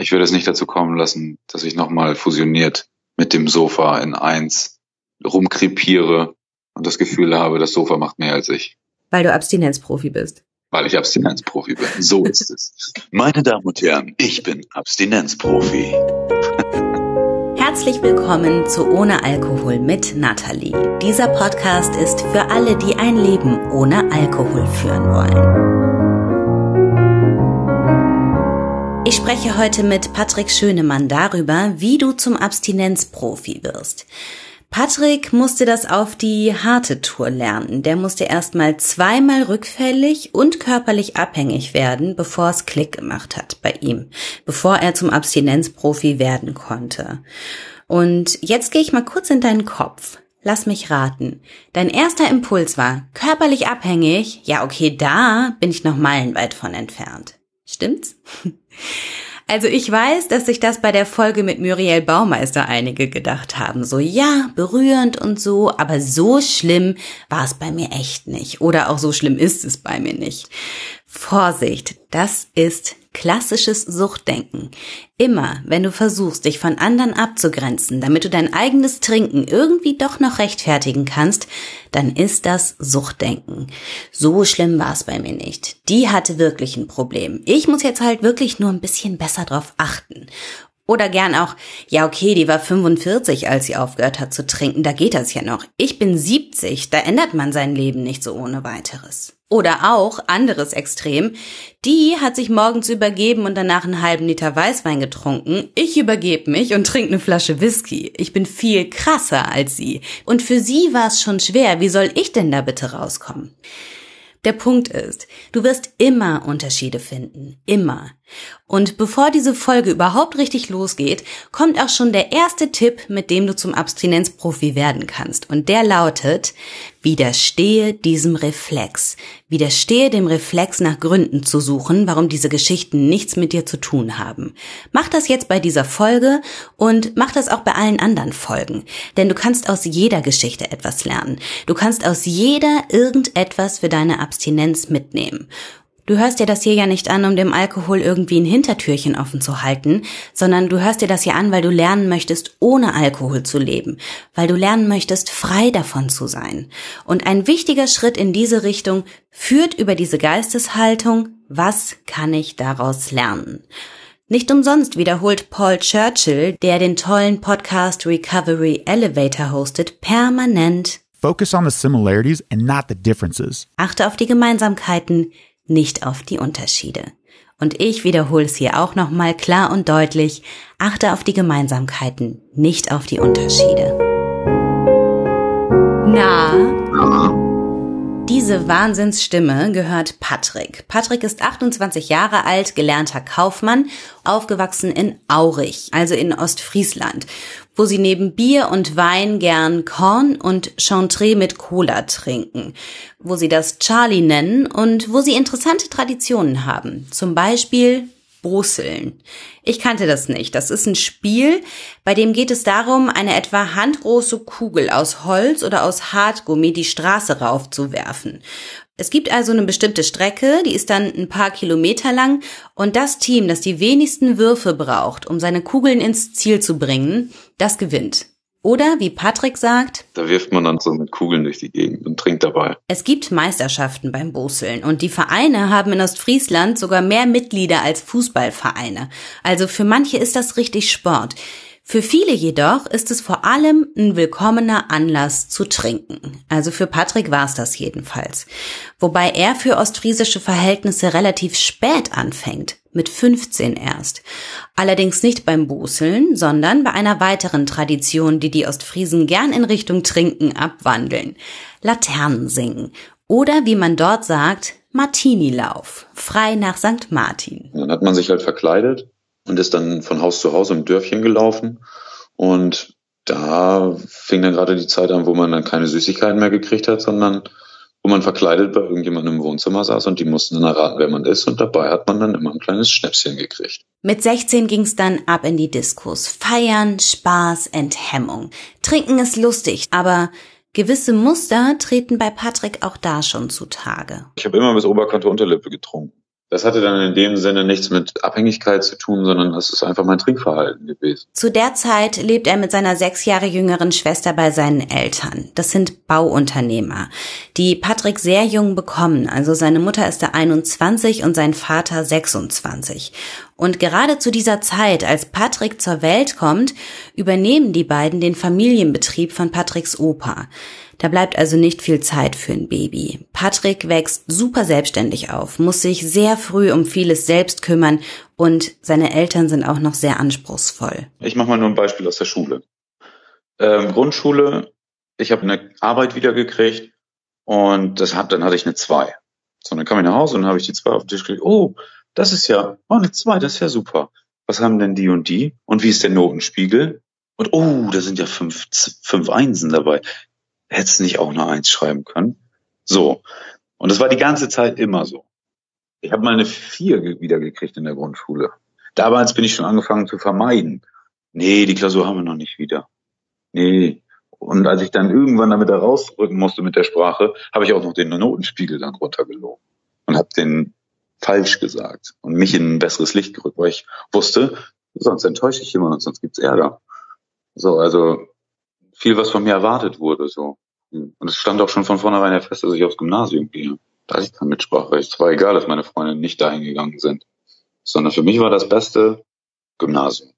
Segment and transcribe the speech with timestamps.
[0.00, 4.14] ich würde es nicht dazu kommen lassen, dass ich nochmal fusioniert mit dem Sofa in
[4.14, 4.78] eins
[5.24, 6.34] rumkrepiere
[6.74, 8.78] und das Gefühl habe, das Sofa macht mehr als ich.
[9.10, 10.44] Weil du Abstinenzprofi bist.
[10.70, 11.86] Weil ich Abstinenzprofi bin.
[11.98, 12.92] So ist es.
[13.10, 15.94] Meine Damen und Herren, ich bin Abstinenzprofi.
[17.56, 20.98] Herzlich willkommen zu Ohne Alkohol mit Nathalie.
[21.02, 25.99] Dieser Podcast ist für alle, die ein Leben ohne Alkohol führen wollen.
[29.10, 34.06] Ich spreche heute mit Patrick Schönemann darüber, wie du zum Abstinenzprofi wirst.
[34.70, 37.82] Patrick musste das auf die harte Tour lernen.
[37.82, 43.72] Der musste erstmal zweimal rückfällig und körperlich abhängig werden, bevor es Klick gemacht hat bei
[43.80, 44.10] ihm,
[44.46, 47.18] bevor er zum Abstinenzprofi werden konnte.
[47.88, 50.20] Und jetzt gehe ich mal kurz in deinen Kopf.
[50.44, 51.40] Lass mich raten.
[51.72, 54.42] Dein erster Impuls war körperlich abhängig.
[54.44, 57.40] Ja, okay, da bin ich noch meilenweit von entfernt.
[57.66, 58.14] Stimmt's?
[59.46, 63.82] Also ich weiß, dass sich das bei der Folge mit Muriel Baumeister einige gedacht haben.
[63.82, 66.94] So ja, berührend und so, aber so schlimm
[67.28, 68.60] war es bei mir echt nicht.
[68.60, 70.50] Oder auch so schlimm ist es bei mir nicht.
[71.04, 74.70] Vorsicht, das ist klassisches Suchtdenken.
[75.16, 80.20] Immer, wenn du versuchst, dich von anderen abzugrenzen, damit du dein eigenes Trinken irgendwie doch
[80.20, 81.48] noch rechtfertigen kannst,
[81.90, 83.66] dann ist das Suchtdenken.
[84.12, 85.88] So schlimm war es bei mir nicht.
[85.88, 87.42] Die hatte wirklich ein Problem.
[87.46, 90.26] Ich muss jetzt halt wirklich nur ein bisschen besser drauf achten.
[90.90, 91.54] Oder gern auch,
[91.88, 95.40] ja okay, die war 45, als sie aufgehört hat zu trinken, da geht das ja
[95.40, 95.64] noch.
[95.76, 99.34] Ich bin 70, da ändert man sein Leben nicht so ohne weiteres.
[99.48, 101.34] Oder auch, anderes Extrem,
[101.84, 105.68] die hat sich morgens übergeben und danach einen halben Liter Weißwein getrunken.
[105.76, 108.12] Ich übergebe mich und trinke eine Flasche Whisky.
[108.16, 110.00] Ich bin viel krasser als sie.
[110.24, 111.78] Und für sie war es schon schwer.
[111.78, 113.54] Wie soll ich denn da bitte rauskommen?
[114.44, 117.60] Der Punkt ist, du wirst immer Unterschiede finden.
[117.66, 118.10] Immer.
[118.66, 123.46] Und bevor diese Folge überhaupt richtig losgeht, kommt auch schon der erste Tipp, mit dem
[123.46, 125.50] du zum Abstinenzprofi werden kannst.
[125.50, 126.54] Und der lautet,
[127.02, 129.16] widerstehe diesem Reflex.
[129.48, 134.18] Widerstehe dem Reflex nach Gründen zu suchen, warum diese Geschichten nichts mit dir zu tun
[134.18, 134.54] haben.
[134.92, 136.42] Mach das jetzt bei dieser Folge
[136.76, 138.84] und mach das auch bei allen anderen Folgen.
[139.16, 141.38] Denn du kannst aus jeder Geschichte etwas lernen.
[141.66, 145.48] Du kannst aus jeder irgendetwas für deine Abstinenz mitnehmen.
[146.10, 149.40] Du hörst dir das hier ja nicht an, um dem Alkohol irgendwie ein Hintertürchen offen
[149.40, 150.02] zu halten,
[150.34, 153.96] sondern du hörst dir das hier an, weil du lernen möchtest, ohne Alkohol zu leben,
[154.34, 156.68] weil du lernen möchtest, frei davon zu sein.
[157.04, 163.12] Und ein wichtiger Schritt in diese Richtung führt über diese Geisteshaltung, was kann ich daraus
[163.12, 163.62] lernen?
[164.26, 171.64] Nicht umsonst wiederholt Paul Churchill, der den tollen Podcast Recovery Elevator hostet, permanent Focus on
[171.64, 173.66] the similarities and not the differences.
[173.76, 175.32] Achte auf die Gemeinsamkeiten,
[175.70, 177.04] nicht auf die Unterschiede.
[177.58, 180.42] Und ich wiederhole es hier auch nochmal klar und deutlich,
[180.78, 183.96] achte auf die Gemeinsamkeiten, nicht auf die Unterschiede.
[186.06, 187.50] Na?
[188.30, 190.86] Diese Wahnsinnsstimme gehört Patrick.
[190.88, 193.86] Patrick ist 28 Jahre alt, gelernter Kaufmann,
[194.24, 197.26] aufgewachsen in Aurich, also in Ostfriesland
[197.80, 202.74] wo sie neben Bier und Wein gern Korn und Chantre mit Cola trinken,
[203.18, 207.06] wo sie das Charlie nennen und wo sie interessante Traditionen haben.
[207.10, 208.10] Zum Beispiel
[208.42, 209.22] Brusseln.
[209.62, 210.54] Ich kannte das nicht.
[210.54, 211.62] Das ist ein Spiel,
[212.04, 216.84] bei dem geht es darum, eine etwa handgroße Kugel aus Holz oder aus Hartgummi die
[216.84, 218.42] Straße raufzuwerfen.
[219.00, 222.42] Es gibt also eine bestimmte Strecke, die ist dann ein paar Kilometer lang
[222.74, 227.32] und das Team, das die wenigsten Würfe braucht, um seine Kugeln ins Ziel zu bringen,
[227.60, 228.26] das gewinnt.
[228.62, 232.20] Oder wie Patrick sagt, da wirft man dann so mit Kugeln durch die Gegend und
[232.20, 232.76] trinkt dabei.
[232.88, 238.02] Es gibt Meisterschaften beim Boseln und die Vereine haben in Ostfriesland sogar mehr Mitglieder als
[238.02, 239.08] Fußballvereine.
[239.42, 241.36] Also für manche ist das richtig Sport.
[241.90, 246.44] Für viele jedoch ist es vor allem ein willkommener Anlass zu trinken.
[246.48, 248.46] Also für Patrick war es das jedenfalls.
[249.00, 254.22] Wobei er für ostfriesische Verhältnisse relativ spät anfängt, mit 15 erst.
[254.76, 260.04] Allerdings nicht beim Buseln, sondern bei einer weiteren Tradition, die die Ostfriesen gern in Richtung
[260.04, 261.34] Trinken abwandeln.
[261.82, 262.92] Laternen singen.
[263.26, 266.06] Oder wie man dort sagt, Martinilauf.
[266.14, 267.10] Frei nach St.
[267.10, 267.70] Martin.
[267.74, 269.08] Dann hat man sich halt verkleidet
[269.50, 271.80] und ist dann von Haus zu Haus im Dörfchen gelaufen.
[272.36, 272.94] Und
[273.26, 277.02] da fing dann gerade die Zeit an, wo man dann keine Süßigkeiten mehr gekriegt hat,
[277.02, 277.42] sondern
[278.02, 281.26] wo man verkleidet bei irgendjemandem im Wohnzimmer saß und die mussten dann erraten, wer man
[281.26, 281.46] ist.
[281.46, 283.82] Und dabei hat man dann immer ein kleines Schnäpschen gekriegt.
[284.02, 286.26] Mit 16 ging's dann ab in die Diskos.
[286.26, 288.50] Feiern, Spaß, Enthemmung.
[288.80, 290.30] Trinken ist lustig, aber
[290.72, 294.24] gewisse Muster treten bei Patrick auch da schon zutage.
[294.36, 296.19] Ich habe immer bis Oberkante Unterlippe getrunken.
[296.50, 300.04] Das hatte dann in dem Sinne nichts mit Abhängigkeit zu tun, sondern das ist einfach
[300.04, 301.26] mein Trinkverhalten gewesen.
[301.32, 305.48] Zu der Zeit lebt er mit seiner sechs Jahre jüngeren Schwester bei seinen Eltern.
[305.54, 307.08] Das sind Bauunternehmer,
[307.56, 309.28] die Patrick sehr jung bekommen.
[309.28, 313.12] Also seine Mutter ist da 21 und sein Vater 26.
[313.54, 316.74] Und gerade zu dieser Zeit, als Patrick zur Welt kommt,
[317.14, 320.48] übernehmen die beiden den Familienbetrieb von Patricks Opa.
[321.00, 323.26] Da bleibt also nicht viel Zeit für ein Baby.
[323.32, 328.00] Patrick wächst super selbstständig auf, muss sich sehr früh um vieles selbst kümmern
[328.36, 331.06] und seine Eltern sind auch noch sehr anspruchsvoll.
[331.18, 332.62] Ich mache mal nur ein Beispiel aus der Schule.
[333.58, 334.74] Ähm, Grundschule,
[335.16, 336.92] ich habe eine Arbeit wiedergekriegt
[337.44, 339.14] und das hat, dann hatte ich eine 2.
[339.64, 341.42] So, dann kam ich nach Hause und habe ich die 2 auf den Tisch gelegt.
[341.42, 341.76] Oh,
[342.12, 344.10] das ist ja, oh, eine 2, das ist ja super.
[344.46, 345.56] Was haben denn die und die?
[345.64, 347.00] Und wie ist der Notenspiegel?
[347.36, 348.66] Und oh, da sind ja fünf,
[349.02, 350.02] fünf Einsen dabei
[350.70, 352.36] hättest nicht auch eine Eins schreiben können?
[352.84, 353.22] So.
[353.76, 355.24] Und das war die ganze Zeit immer so.
[356.00, 358.50] Ich habe mal eine Vier wiedergekriegt in der Grundschule.
[358.94, 360.82] Damals bin ich schon angefangen zu vermeiden.
[361.32, 362.88] Nee, die Klausur haben wir noch nicht wieder.
[363.52, 364.02] Nee.
[364.30, 367.92] Und als ich dann irgendwann damit herausrücken musste mit der Sprache, habe ich auch noch
[367.92, 369.62] den Notenspiegel dann runtergelogen
[370.06, 370.74] und habe den
[371.20, 374.56] falsch gesagt und mich in ein besseres Licht gerückt, weil ich wusste,
[374.94, 376.80] sonst enttäusche ich jemanden und sonst gibt's Ärger.
[377.54, 378.26] So, also
[379.00, 380.28] viel, was von mir erwartet wurde.
[380.28, 380.58] so.
[380.92, 383.78] Und es stand auch schon von vornherein fest, dass ich aufs Gymnasium gehe.
[384.06, 385.12] Da hatte ich kein Mitspracherecht.
[385.12, 387.24] Es war egal, dass meine Freunde nicht dahin gegangen sind.
[387.82, 389.24] Sondern für mich war das beste
[389.78, 390.30] Gymnasium.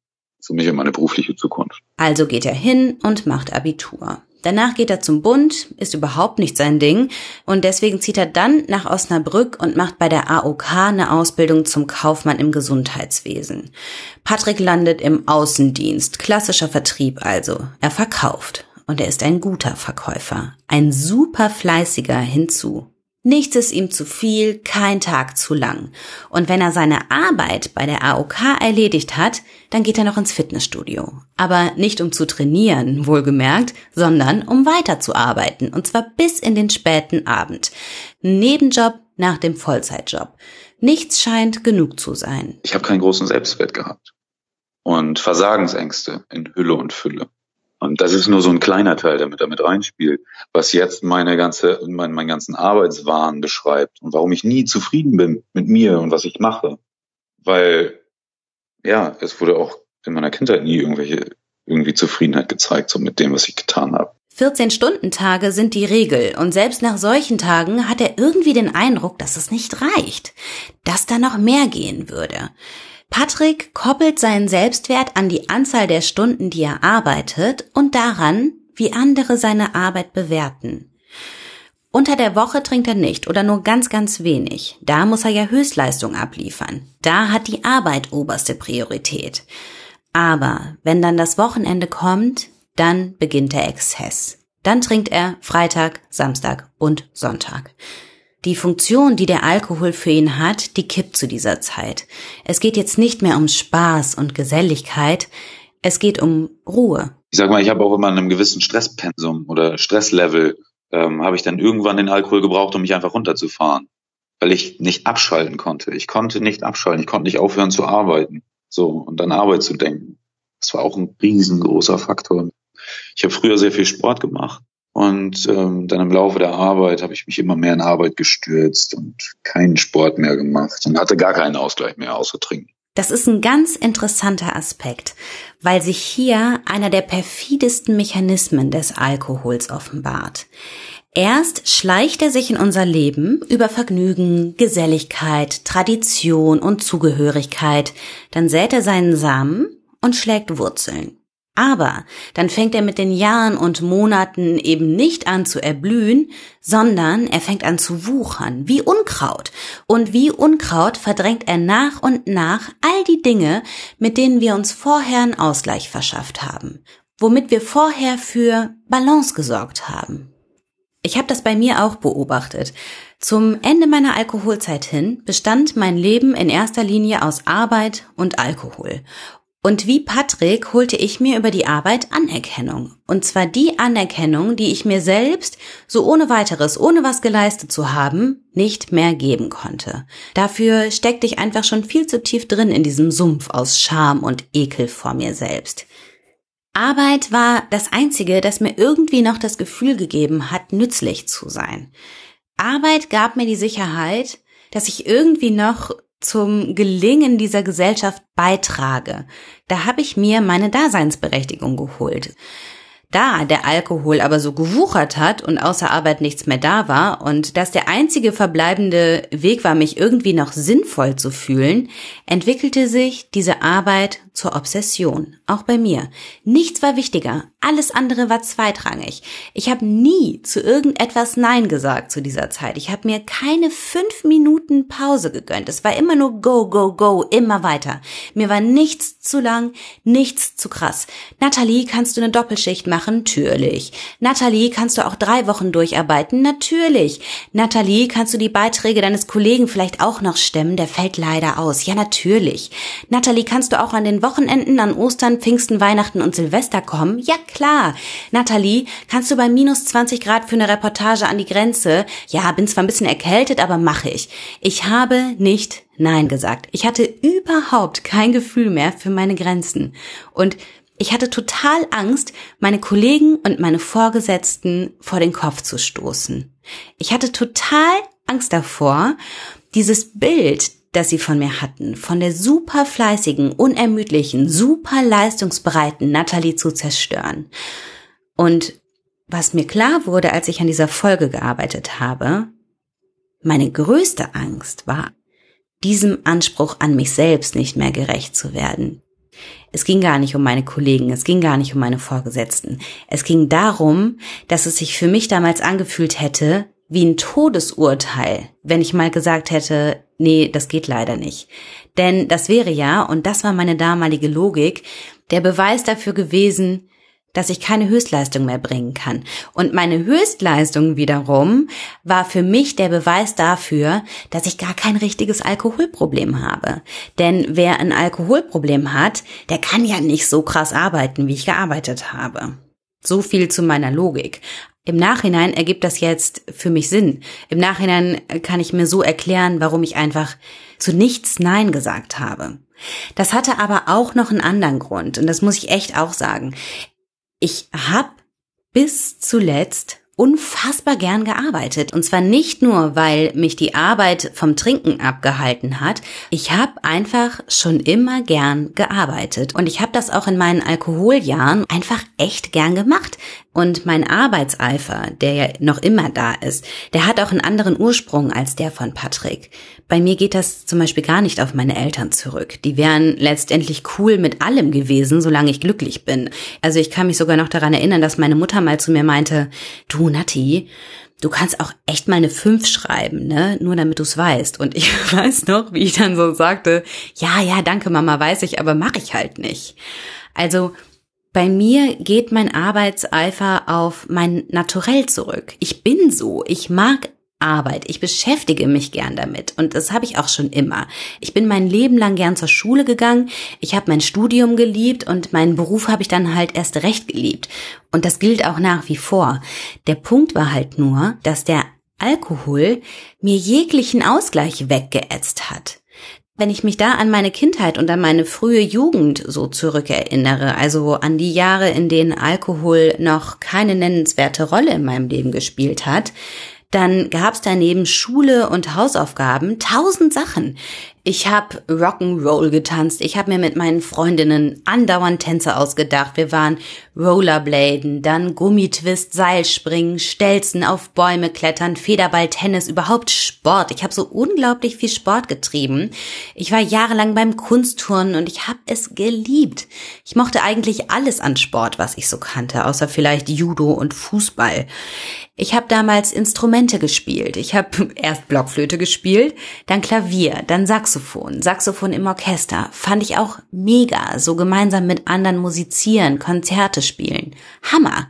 [0.45, 1.83] Für mich und meine berufliche Zukunft.
[1.97, 4.23] Also geht er hin und macht Abitur.
[4.43, 7.11] Danach geht er zum Bund, ist überhaupt nicht sein Ding
[7.47, 11.87] und deswegen zieht er dann nach Osnabrück und macht bei der AOK eine Ausbildung zum
[11.87, 13.71] Kaufmann im Gesundheitswesen.
[14.25, 17.59] Patrick landet im Außendienst, klassischer Vertrieb also.
[17.81, 22.92] Er verkauft und er ist ein guter Verkäufer, ein super fleißiger hinzu.
[23.25, 25.93] Nichts ist ihm zu viel, kein Tag zu lang.
[26.29, 30.33] Und wenn er seine Arbeit bei der AOK erledigt hat, dann geht er noch ins
[30.33, 31.13] Fitnessstudio.
[31.37, 35.73] Aber nicht um zu trainieren, wohlgemerkt, sondern um weiterzuarbeiten.
[35.73, 37.71] Und zwar bis in den späten Abend.
[38.23, 40.37] Nebenjob nach dem Vollzeitjob.
[40.81, 42.59] Nichts scheint genug zu sein.
[42.65, 44.15] Ich habe keinen großen Selbstwert gehabt.
[44.83, 47.29] Und Versagensängste in Hülle und Fülle.
[47.83, 50.21] Und das ist nur so ein kleiner Teil, der mit damit reinspielt,
[50.53, 55.43] was jetzt meine ganze, mein, meinen ganzen Arbeitswahn beschreibt und warum ich nie zufrieden bin
[55.53, 56.79] mit mir und was ich mache.
[57.43, 57.99] Weil,
[58.85, 61.33] ja, es wurde auch in meiner Kindheit nie irgendwelche,
[61.67, 64.13] irgendwie Zufriedenheit gezeigt, so mit dem, was ich getan habe.
[64.39, 69.37] 14-Stunden-Tage sind die Regel und selbst nach solchen Tagen hat er irgendwie den Eindruck, dass
[69.37, 70.35] es nicht reicht,
[70.85, 72.51] dass da noch mehr gehen würde.
[73.13, 78.95] Patrick koppelt seinen Selbstwert an die Anzahl der Stunden, die er arbeitet und daran, wie
[78.95, 80.91] andere seine Arbeit bewerten.
[81.91, 84.79] Unter der Woche trinkt er nicht oder nur ganz, ganz wenig.
[84.81, 86.89] Da muss er ja Höchstleistung abliefern.
[87.03, 89.45] Da hat die Arbeit oberste Priorität.
[90.15, 94.39] Aber wenn dann das Wochenende kommt, dann beginnt der Exzess.
[94.63, 97.75] Dann trinkt er Freitag, Samstag und Sonntag.
[98.45, 102.09] Die Funktion, die der Alkohol für ihn hat, die kippt zu dieser Zeit.
[102.45, 105.29] Es geht jetzt nicht mehr um Spaß und Geselligkeit,
[105.81, 107.17] es geht um Ruhe.
[107.31, 110.59] Ich sag mal, ich habe auch immer in einem gewissen Stresspensum oder Stresslevel,
[110.91, 113.89] ähm, habe ich dann irgendwann den Alkohol gebraucht, um mich einfach runterzufahren,
[114.41, 115.93] weil ich nicht abschalten konnte.
[115.93, 119.75] Ich konnte nicht abschalten, ich konnte nicht aufhören zu arbeiten, so und an Arbeit zu
[119.75, 120.19] denken.
[120.61, 122.49] Das war auch ein riesengroßer Faktor.
[123.15, 127.15] Ich habe früher sehr viel Sport gemacht und ähm, dann im Laufe der Arbeit habe
[127.15, 131.33] ich mich immer mehr in Arbeit gestürzt und keinen Sport mehr gemacht und hatte gar
[131.33, 132.69] keinen Ausgleich mehr außer trinken.
[132.95, 135.15] Das ist ein ganz interessanter Aspekt,
[135.63, 140.45] weil sich hier einer der perfidesten Mechanismen des Alkohols offenbart.
[141.15, 147.95] Erst schleicht er sich in unser Leben über Vergnügen, Geselligkeit, Tradition und Zugehörigkeit,
[148.31, 149.69] dann sät er seinen Samen
[150.03, 151.22] und schlägt Wurzeln.
[151.55, 156.31] Aber dann fängt er mit den Jahren und Monaten eben nicht an zu erblühen,
[156.63, 159.53] sondern er fängt an zu wuchern, wie Unkraut.
[159.87, 163.63] Und wie Unkraut verdrängt er nach und nach all die Dinge,
[163.99, 166.85] mit denen wir uns vorher einen Ausgleich verschafft haben,
[167.19, 170.33] womit wir vorher für Balance gesorgt haben.
[171.03, 172.73] Ich habe das bei mir auch beobachtet.
[173.19, 179.03] Zum Ende meiner Alkoholzeit hin bestand mein Leben in erster Linie aus Arbeit und Alkohol.
[179.65, 182.97] Und wie Patrick holte ich mir über die Arbeit Anerkennung.
[183.07, 187.93] Und zwar die Anerkennung, die ich mir selbst, so ohne weiteres, ohne was geleistet zu
[187.93, 190.05] haben, nicht mehr geben konnte.
[190.35, 194.45] Dafür steckte ich einfach schon viel zu tief drin in diesem Sumpf aus Scham und
[194.53, 195.87] Ekel vor mir selbst.
[196.73, 201.93] Arbeit war das Einzige, das mir irgendwie noch das Gefühl gegeben hat, nützlich zu sein.
[202.57, 204.41] Arbeit gab mir die Sicherheit,
[204.73, 209.27] dass ich irgendwie noch zum Gelingen dieser Gesellschaft beitrage.
[209.69, 212.35] Da habe ich mir meine Daseinsberechtigung geholt.
[213.13, 217.59] Da der Alkohol aber so gewuchert hat und außer Arbeit nichts mehr da war und
[217.59, 221.91] dass der einzige verbleibende Weg war, mich irgendwie noch sinnvoll zu fühlen,
[222.25, 226.09] entwickelte sich diese Arbeit zur Obsession, auch bei mir.
[226.43, 229.23] Nichts war wichtiger, alles andere war zweitrangig.
[229.53, 232.79] Ich habe nie zu irgendetwas Nein gesagt zu dieser Zeit.
[232.79, 235.69] Ich habe mir keine fünf Minuten Pause gegönnt.
[235.69, 238.01] Es war immer nur Go, Go, Go, immer weiter.
[238.33, 241.07] Mir war nichts zu lang, nichts zu krass.
[241.39, 243.02] Nathalie, kannst du eine Doppelschicht machen?
[243.07, 243.93] Natürlich.
[244.21, 246.43] Nathalie, kannst du auch drei Wochen durcharbeiten?
[246.43, 247.21] Natürlich.
[247.53, 250.77] Nathalie, kannst du die Beiträge deines Kollegen vielleicht auch noch stemmen?
[250.77, 251.87] Der fällt leider aus.
[251.87, 252.71] Ja, natürlich.
[253.09, 257.19] Nathalie, kannst du auch an den Wochenenden an Ostern, Pfingsten, Weihnachten und Silvester kommen?
[257.19, 257.95] Ja klar.
[258.31, 262.07] Nathalie, kannst du bei minus 20 Grad für eine Reportage an die Grenze?
[262.29, 264.29] Ja, bin zwar ein bisschen erkältet, aber mache ich.
[264.61, 266.69] Ich habe nicht Nein gesagt.
[266.73, 269.95] Ich hatte überhaupt kein Gefühl mehr für meine Grenzen.
[270.33, 270.57] Und
[271.03, 276.55] ich hatte total Angst, meine Kollegen und meine Vorgesetzten vor den Kopf zu stoßen.
[276.97, 277.93] Ich hatte total
[278.27, 279.17] Angst davor,
[279.75, 286.55] dieses Bild, das sie von mir hatten, von der super fleißigen, unermüdlichen, super leistungsbereiten Natalie
[286.55, 287.51] zu zerstören.
[288.37, 288.75] Und
[289.27, 292.47] was mir klar wurde, als ich an dieser Folge gearbeitet habe,
[293.43, 295.11] meine größte Angst war,
[295.83, 299.03] diesem Anspruch an mich selbst nicht mehr gerecht zu werden.
[299.73, 302.79] Es ging gar nicht um meine Kollegen, es ging gar nicht um meine Vorgesetzten.
[303.09, 308.83] Es ging darum, dass es sich für mich damals angefühlt hätte, wie ein Todesurteil, wenn
[308.83, 311.49] ich mal gesagt hätte, nee, das geht leider nicht.
[311.97, 314.83] Denn das wäre ja, und das war meine damalige Logik,
[315.31, 316.91] der Beweis dafür gewesen,
[317.33, 319.25] dass ich keine Höchstleistung mehr bringen kann.
[319.55, 321.69] Und meine Höchstleistung wiederum
[322.05, 326.83] war für mich der Beweis dafür, dass ich gar kein richtiges Alkoholproblem habe.
[327.19, 332.13] Denn wer ein Alkoholproblem hat, der kann ja nicht so krass arbeiten, wie ich gearbeitet
[332.13, 332.59] habe.
[333.05, 334.41] So viel zu meiner Logik.
[334.85, 337.21] Im Nachhinein ergibt das jetzt für mich Sinn.
[337.49, 340.37] Im Nachhinein kann ich mir so erklären, warum ich einfach
[340.79, 342.59] zu nichts Nein gesagt habe.
[343.15, 346.55] Das hatte aber auch noch einen anderen Grund und das muss ich echt auch sagen.
[347.43, 348.11] Ich habe
[348.73, 351.93] bis zuletzt unfassbar gern gearbeitet.
[351.93, 356.03] Und zwar nicht nur, weil mich die Arbeit vom Trinken abgehalten hat.
[356.31, 359.57] Ich habe einfach schon immer gern gearbeitet.
[359.57, 363.19] Und ich habe das auch in meinen Alkoholjahren einfach echt gern gemacht.
[363.53, 368.33] Und mein Arbeitseifer, der ja noch immer da ist, der hat auch einen anderen Ursprung
[368.33, 369.51] als der von Patrick.
[369.89, 372.63] Bei mir geht das zum Beispiel gar nicht auf meine Eltern zurück.
[372.63, 376.31] Die wären letztendlich cool mit allem gewesen, solange ich glücklich bin.
[376.63, 379.51] Also ich kann mich sogar noch daran erinnern, dass meine Mutter mal zu mir meinte,
[379.89, 380.69] du Nati,
[381.21, 383.59] du kannst auch echt mal eine 5 schreiben, ne?
[383.61, 384.61] Nur damit du es weißt.
[384.61, 386.85] Und ich weiß noch, wie ich dann so sagte,
[387.17, 389.77] ja, ja, danke Mama, weiß ich, aber mache ich halt nicht.
[390.35, 390.73] Also
[391.33, 395.55] bei mir geht mein Arbeitseifer auf mein Naturell zurück.
[395.61, 396.45] Ich bin so.
[396.47, 397.09] Ich mag
[397.43, 397.85] Arbeit.
[397.89, 400.87] Ich beschäftige mich gern damit und das habe ich auch schon immer.
[401.21, 403.29] Ich bin mein Leben lang gern zur Schule gegangen.
[403.61, 407.49] Ich habe mein Studium geliebt und meinen Beruf habe ich dann halt erst recht geliebt.
[407.91, 409.43] Und das gilt auch nach wie vor.
[409.87, 411.65] Der Punkt war halt nur, dass der
[411.99, 412.81] Alkohol
[413.21, 415.83] mir jeglichen Ausgleich weggeätzt hat
[416.43, 420.95] wenn ich mich da an meine Kindheit und an meine frühe Jugend so zurückerinnere, also
[420.95, 426.13] an die Jahre, in denen Alkohol noch keine nennenswerte Rolle in meinem Leben gespielt hat,
[426.73, 430.57] dann gab's daneben Schule und Hausaufgaben, tausend Sachen.
[431.05, 433.01] Ich habe Rock'n'Roll getanzt.
[433.01, 436.17] Ich habe mir mit meinen Freundinnen andauernd Tänze ausgedacht.
[436.17, 436.59] Wir waren
[436.97, 443.73] Rollerbladen, dann Gummitwist, Seilspringen, Stelzen, auf Bäume klettern, Federball, Tennis, überhaupt Sport.
[443.73, 445.91] Ich habe so unglaublich viel Sport getrieben.
[446.37, 449.67] Ich war jahrelang beim Kunstturnen und ich habe es geliebt.
[450.05, 454.69] Ich mochte eigentlich alles an Sport, was ich so kannte, außer vielleicht Judo und Fußball.
[455.35, 457.37] Ich habe damals Instrumente gespielt.
[457.37, 459.35] Ich habe erst Blockflöte gespielt,
[459.67, 461.41] dann Klavier, dann Saxophon.
[461.41, 467.35] Saxophon im Orchester fand ich auch mega, so gemeinsam mit anderen musizieren, Konzerte spielen.
[467.63, 468.09] Hammer.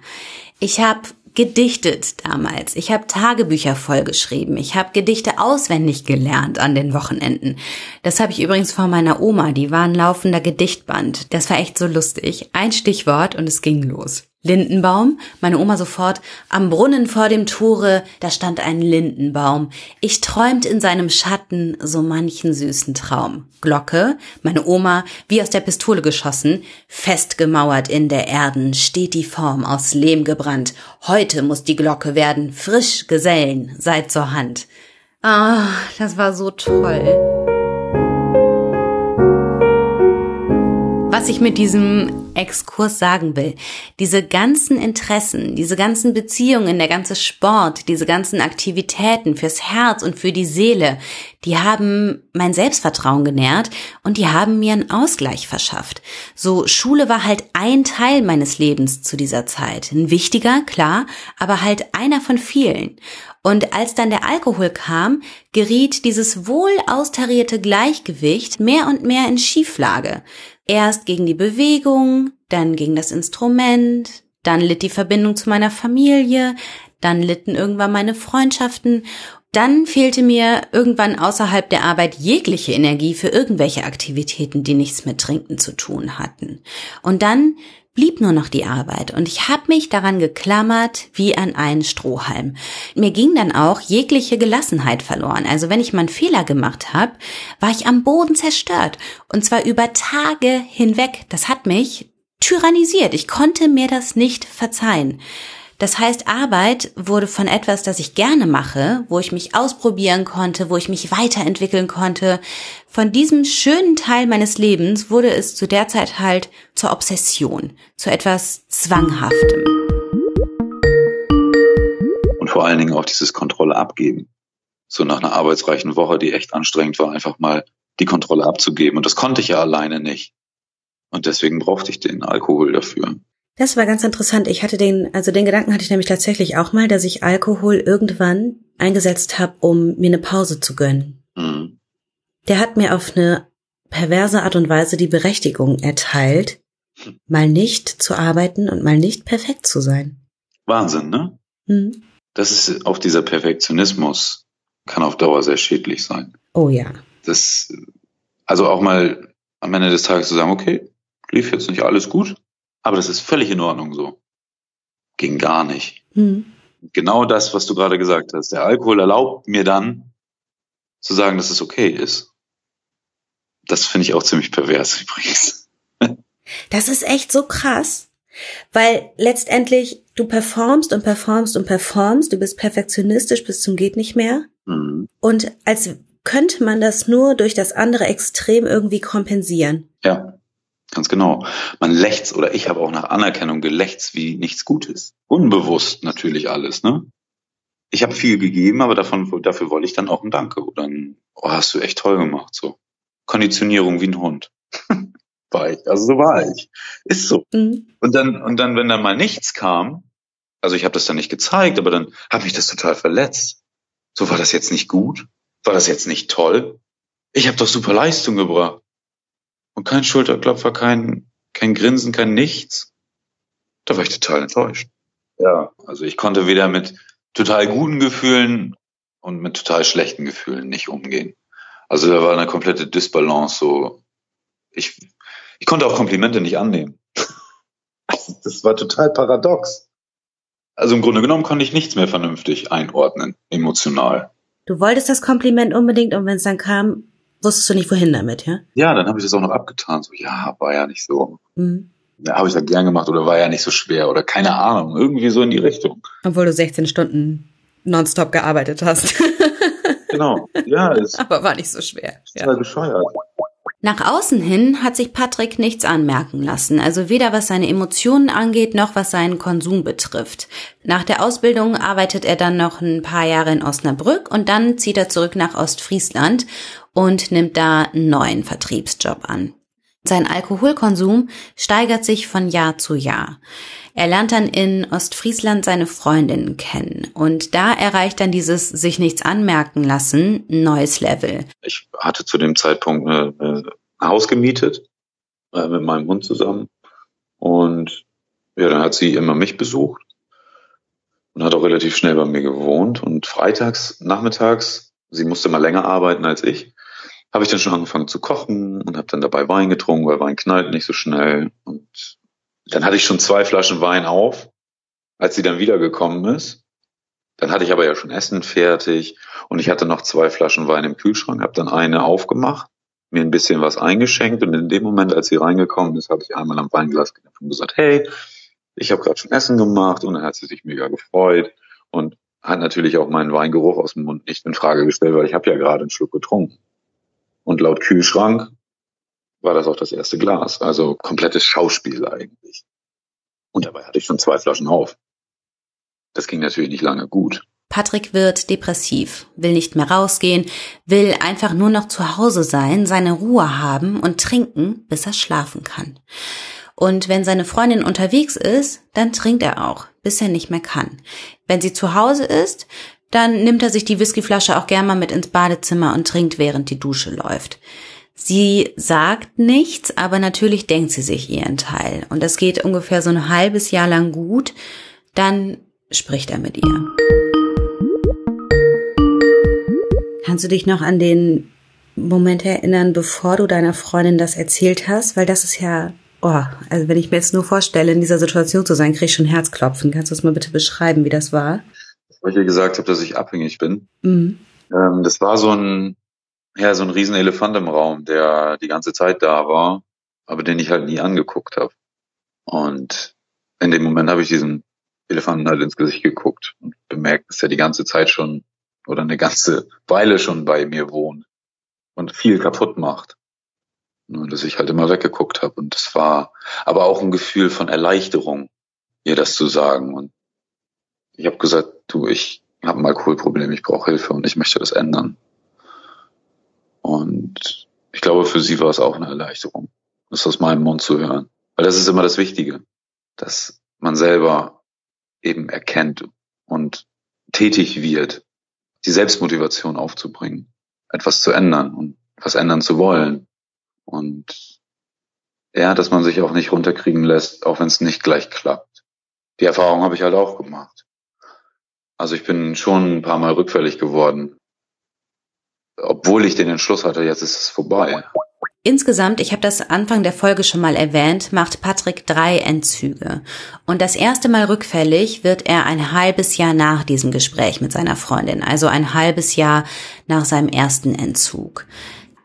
[0.59, 1.01] Ich habe
[1.35, 2.77] gedichtet damals.
[2.77, 4.57] Ich habe Tagebücher vollgeschrieben.
[4.57, 7.57] Ich habe Gedichte auswendig gelernt an den Wochenenden.
[8.03, 11.33] Das habe ich übrigens von meiner Oma, die war ein laufender Gedichtband.
[11.33, 12.51] Das war echt so lustig.
[12.53, 14.25] Ein Stichwort und es ging los.
[14.45, 19.71] Lindenbaum, meine Oma sofort, am Brunnen vor dem Tore, da stand ein Lindenbaum.
[20.01, 23.47] Ich träumt in seinem Schatten so manchen süßen Traum.
[23.61, 29.65] Glocke, meine Oma, wie aus der Pistole geschossen, festgemauert in der Erden, steht die Form
[29.65, 30.75] aus Lehm gebrannt.
[31.07, 34.67] Heute muss die Glocke werden, frisch Gesellen, seid zur Hand.
[35.23, 35.69] Ah,
[35.99, 37.52] das war so toll.
[41.13, 43.55] Was ich mit diesem Exkurs sagen will,
[44.01, 50.19] diese ganzen Interessen, diese ganzen Beziehungen, der ganze Sport, diese ganzen Aktivitäten fürs Herz und
[50.19, 50.97] für die Seele,
[51.45, 53.69] die haben mein Selbstvertrauen genährt
[54.03, 56.01] und die haben mir einen Ausgleich verschafft.
[56.35, 59.93] So Schule war halt ein Teil meines Lebens zu dieser Zeit.
[59.93, 61.05] Ein wichtiger, klar,
[61.39, 62.97] aber halt einer von vielen.
[63.43, 69.37] Und als dann der Alkohol kam, geriet dieses wohl austarierte Gleichgewicht mehr und mehr in
[69.37, 70.23] Schieflage.
[70.67, 76.55] Erst gegen die Bewegung, dann gegen das Instrument, dann litt die Verbindung zu meiner Familie,
[77.01, 79.05] dann litten irgendwann meine Freundschaften,
[79.53, 85.19] dann fehlte mir irgendwann außerhalb der Arbeit jegliche Energie für irgendwelche Aktivitäten, die nichts mit
[85.19, 86.63] Trinken zu tun hatten.
[87.03, 87.57] Und dann
[87.95, 92.57] blieb nur noch die Arbeit und ich habe mich daran geklammert wie an einen Strohhalm.
[92.95, 95.45] Mir ging dann auch jegliche Gelassenheit verloren.
[95.47, 97.13] Also wenn ich mal einen Fehler gemacht habe,
[97.61, 98.97] war ich am Boden zerstört
[99.33, 101.27] und zwar über Tage hinweg.
[101.29, 103.13] Das hat mich tyrannisiert.
[103.15, 105.21] Ich konnte mir das nicht verzeihen.
[105.83, 110.71] Das heißt, Arbeit wurde von etwas, das ich gerne mache, wo ich mich ausprobieren konnte,
[110.71, 112.41] wo ich mich weiterentwickeln konnte.
[112.87, 118.13] Von diesem schönen Teil meines Lebens wurde es zu der Zeit halt zur Obsession, zu
[118.13, 119.65] etwas Zwanghaftem.
[122.39, 124.29] Und vor allen Dingen auch dieses Kontrolle abgeben.
[124.87, 127.65] So nach einer arbeitsreichen Woche, die echt anstrengend war, einfach mal
[127.99, 128.99] die Kontrolle abzugeben.
[128.99, 130.33] Und das konnte ich ja alleine nicht.
[131.11, 133.17] Und deswegen brauchte ich den Alkohol dafür.
[133.57, 134.49] Das war ganz interessant.
[134.49, 137.77] Ich hatte den, also den Gedanken hatte ich nämlich tatsächlich auch mal, dass ich Alkohol
[137.77, 141.23] irgendwann eingesetzt habe, um mir eine Pause zu gönnen.
[141.37, 141.79] Mhm.
[142.49, 143.49] Der hat mir auf eine
[143.91, 146.61] perverse Art und Weise die Berechtigung erteilt,
[147.27, 150.17] mal nicht zu arbeiten und mal nicht perfekt zu sein.
[150.67, 151.39] Wahnsinn, ne?
[151.67, 152.03] Mhm.
[152.35, 154.47] Das ist auch dieser Perfektionismus
[154.87, 156.37] kann auf Dauer sehr schädlich sein.
[156.55, 156.93] Oh ja.
[157.25, 157.73] Das,
[158.47, 160.91] also auch mal am Ende des Tages zu sagen, okay,
[161.31, 162.35] lief jetzt nicht alles gut,
[162.83, 164.21] aber das ist völlig in Ordnung so.
[165.17, 166.05] Ging gar nicht.
[166.15, 166.53] Mhm.
[166.93, 168.53] Genau das, was du gerade gesagt hast.
[168.53, 170.13] Der Alkohol erlaubt mir dann
[171.01, 172.33] zu sagen, dass es okay ist.
[173.67, 175.69] Das finde ich auch ziemlich pervers übrigens.
[176.71, 178.09] Das ist echt so krass,
[178.73, 184.17] weil letztendlich du performst und performst und performst, du bist perfektionistisch bis zum geht nicht
[184.17, 184.47] mehr.
[184.67, 185.09] Mhm.
[185.21, 185.91] Und als
[186.25, 189.89] könnte man das nur durch das andere Extrem irgendwie kompensieren.
[190.05, 190.39] Ja.
[190.93, 191.47] Ganz genau.
[191.81, 195.15] Man lächzt oder ich habe auch nach Anerkennung gelächzt wie nichts Gutes.
[195.27, 197.07] Unbewusst natürlich alles, ne?
[197.91, 201.17] Ich habe viel gegeben, aber davon, dafür wollte ich dann auch ein Danke oder ein,
[201.35, 202.79] oh, hast du echt toll gemacht, so.
[203.27, 204.51] Konditionierung wie ein Hund.
[205.51, 205.87] war ich.
[205.87, 206.71] Also so war ich.
[207.05, 207.45] Ist so.
[207.53, 207.95] Mhm.
[208.01, 210.05] Und dann, und dann, wenn dann mal nichts kam,
[210.61, 213.63] also ich habe das dann nicht gezeigt, aber dann hat mich das total verletzt.
[214.17, 215.27] So war das jetzt nicht gut?
[215.65, 216.81] War das jetzt nicht toll?
[217.33, 218.82] Ich habe doch super Leistung gebracht.
[219.75, 222.93] Und kein Schulterklopfer, kein, kein Grinsen, kein Nichts.
[223.85, 224.89] Da war ich total enttäuscht.
[225.39, 226.95] Ja, also ich konnte weder mit
[227.35, 228.77] total guten Gefühlen
[229.21, 231.35] und mit total schlechten Gefühlen nicht umgehen.
[231.89, 234.03] Also da war eine komplette Disbalance so.
[234.71, 234.99] Ich,
[235.59, 236.99] ich konnte auch Komplimente nicht annehmen.
[238.45, 239.89] Das war total paradox.
[240.77, 244.31] Also im Grunde genommen konnte ich nichts mehr vernünftig einordnen, emotional.
[244.67, 247.12] Du wolltest das Kompliment unbedingt und wenn es dann kam,
[247.43, 248.61] wusstest du nicht, wohin damit, ja?
[248.75, 250.03] Ja, dann habe ich das auch noch abgetan.
[250.03, 251.39] So, ja, war ja nicht so.
[251.55, 251.91] Mhm.
[252.19, 254.97] Ja, habe ich das gern gemacht oder war ja nicht so schwer oder keine Ahnung,
[254.97, 256.03] irgendwie so in die Richtung.
[256.25, 257.49] Obwohl du 16 Stunden
[257.85, 259.15] nonstop gearbeitet hast.
[260.09, 260.93] genau, ja.
[260.93, 262.23] Ist Aber war nicht so schwer.
[262.33, 262.59] Total ja.
[262.59, 263.05] bescheuert.
[263.85, 268.77] Nach außen hin hat sich Patrick nichts anmerken lassen, also weder was seine Emotionen angeht,
[268.77, 270.47] noch was seinen Konsum betrifft.
[270.85, 274.97] Nach der Ausbildung arbeitet er dann noch ein paar Jahre in Osnabrück und dann zieht
[274.97, 276.47] er zurück nach Ostfriesland
[276.95, 279.55] und nimmt da einen neuen Vertriebsjob an.
[280.05, 283.39] Sein Alkoholkonsum steigert sich von Jahr zu Jahr.
[283.95, 289.23] Er lernt dann in Ostfriesland seine Freundinnen kennen und da erreicht dann dieses sich nichts
[289.23, 291.45] anmerken lassen ein neues Level.
[291.61, 293.65] Ich hatte zu dem Zeitpunkt eine, ein
[294.03, 294.83] Haus gemietet
[295.53, 296.69] äh, mit meinem Hund zusammen
[297.39, 298.05] und
[298.57, 300.03] ja, dann hat sie immer mich besucht
[301.35, 305.85] und hat auch relativ schnell bei mir gewohnt und freitags nachmittags, sie musste mal länger
[305.85, 306.75] arbeiten als ich,
[307.33, 310.37] habe ich dann schon angefangen zu kochen und habe dann dabei Wein getrunken, weil Wein
[310.37, 311.51] knallt nicht so schnell.
[311.65, 312.19] Und
[312.67, 314.51] dann hatte ich schon zwei Flaschen Wein auf,
[315.19, 316.65] als sie dann wiedergekommen ist.
[317.39, 319.17] Dann hatte ich aber ja schon Essen fertig
[319.49, 322.71] und ich hatte noch zwei Flaschen Wein im Kühlschrank, habe dann eine aufgemacht,
[323.11, 326.37] mir ein bisschen was eingeschenkt und in dem Moment, als sie reingekommen ist, habe ich
[326.37, 328.09] einmal am Weinglas und gesagt, hey,
[328.75, 331.53] ich habe gerade schon Essen gemacht und dann hat sie sich mega gefreut
[331.91, 335.35] und hat natürlich auch meinen Weingeruch aus dem Mund nicht in Frage gestellt, weil ich
[335.35, 336.59] habe ja gerade einen Schluck getrunken.
[337.45, 338.51] Und laut Kühlschrank
[339.41, 340.61] war das auch das erste Glas.
[340.61, 342.65] Also komplettes Schauspiel eigentlich.
[343.53, 344.97] Und dabei hatte ich schon zwei Flaschen auf.
[346.15, 347.45] Das ging natürlich nicht lange gut.
[347.69, 350.45] Patrick wird depressiv, will nicht mehr rausgehen,
[350.85, 355.65] will einfach nur noch zu Hause sein, seine Ruhe haben und trinken, bis er schlafen
[355.65, 355.99] kann.
[356.75, 361.01] Und wenn seine Freundin unterwegs ist, dann trinkt er auch, bis er nicht mehr kann.
[361.47, 362.67] Wenn sie zu Hause ist,
[363.13, 366.71] dann nimmt er sich die Whiskyflasche auch gern mal mit ins Badezimmer und trinkt, während
[366.71, 367.61] die Dusche läuft.
[368.15, 372.07] Sie sagt nichts, aber natürlich denkt sie sich ihren Teil.
[372.09, 374.55] Und das geht ungefähr so ein halbes Jahr lang gut.
[375.15, 375.59] Dann
[375.91, 376.87] spricht er mit ihr.
[380.25, 381.51] Kannst du dich noch an den
[381.95, 385.19] Moment erinnern, bevor du deiner Freundin das erzählt hast?
[385.19, 388.65] Weil das ist ja, oh, also wenn ich mir jetzt nur vorstelle, in dieser Situation
[388.65, 389.91] zu sein, krieg ich schon Herzklopfen.
[389.91, 391.61] Kannst du das mal bitte beschreiben, wie das war?
[392.23, 393.89] Weil ich ihr gesagt habe, dass ich abhängig bin.
[394.01, 394.39] Mhm.
[394.73, 395.97] Ähm, das war so ein,
[396.57, 399.83] ja, so ein Riesenelefant im Raum, der die ganze Zeit da war,
[400.27, 401.75] aber den ich halt nie angeguckt habe.
[402.45, 403.15] Und
[403.61, 404.65] in dem Moment habe ich diesen
[405.09, 408.45] Elefanten halt ins Gesicht geguckt und bemerkt, dass er die ganze Zeit schon
[408.87, 411.27] oder eine ganze Weile schon bei mir wohnt
[411.95, 413.17] und viel kaputt macht.
[414.09, 415.55] Nur, dass ich halt immer weggeguckt habe.
[415.55, 416.33] Und das war
[416.65, 418.49] aber auch ein Gefühl von Erleichterung,
[419.05, 419.95] ihr das zu sagen.
[419.95, 420.13] Und
[421.17, 424.73] ich habe gesagt, du, ich habe ein Alkoholproblem, ich brauche Hilfe und ich möchte das
[424.73, 425.17] ändern.
[426.81, 429.69] Und ich glaube, für sie war es auch eine Erleichterung,
[430.11, 431.29] das aus meinem Mund zu hören.
[431.57, 432.65] Weil das ist immer das Wichtige,
[433.17, 434.63] dass man selber
[435.21, 436.05] eben erkennt
[436.47, 436.87] und
[437.33, 438.25] tätig wird,
[438.85, 440.53] die Selbstmotivation aufzubringen,
[440.89, 443.29] etwas zu ändern und was ändern zu wollen.
[443.85, 444.61] Und
[445.55, 448.85] ja, dass man sich auch nicht runterkriegen lässt, auch wenn es nicht gleich klappt.
[449.41, 450.87] Die Erfahrung habe ich halt auch gemacht.
[452.03, 454.37] Also ich bin schon ein paar Mal rückfällig geworden,
[455.81, 458.03] obwohl ich den Entschluss hatte, jetzt ist es vorbei.
[458.65, 463.23] Insgesamt, ich habe das Anfang der Folge schon mal erwähnt, macht Patrick drei Entzüge.
[463.67, 467.95] Und das erste Mal rückfällig wird er ein halbes Jahr nach diesem Gespräch mit seiner
[467.95, 469.63] Freundin, also ein halbes Jahr
[470.09, 471.69] nach seinem ersten Entzug.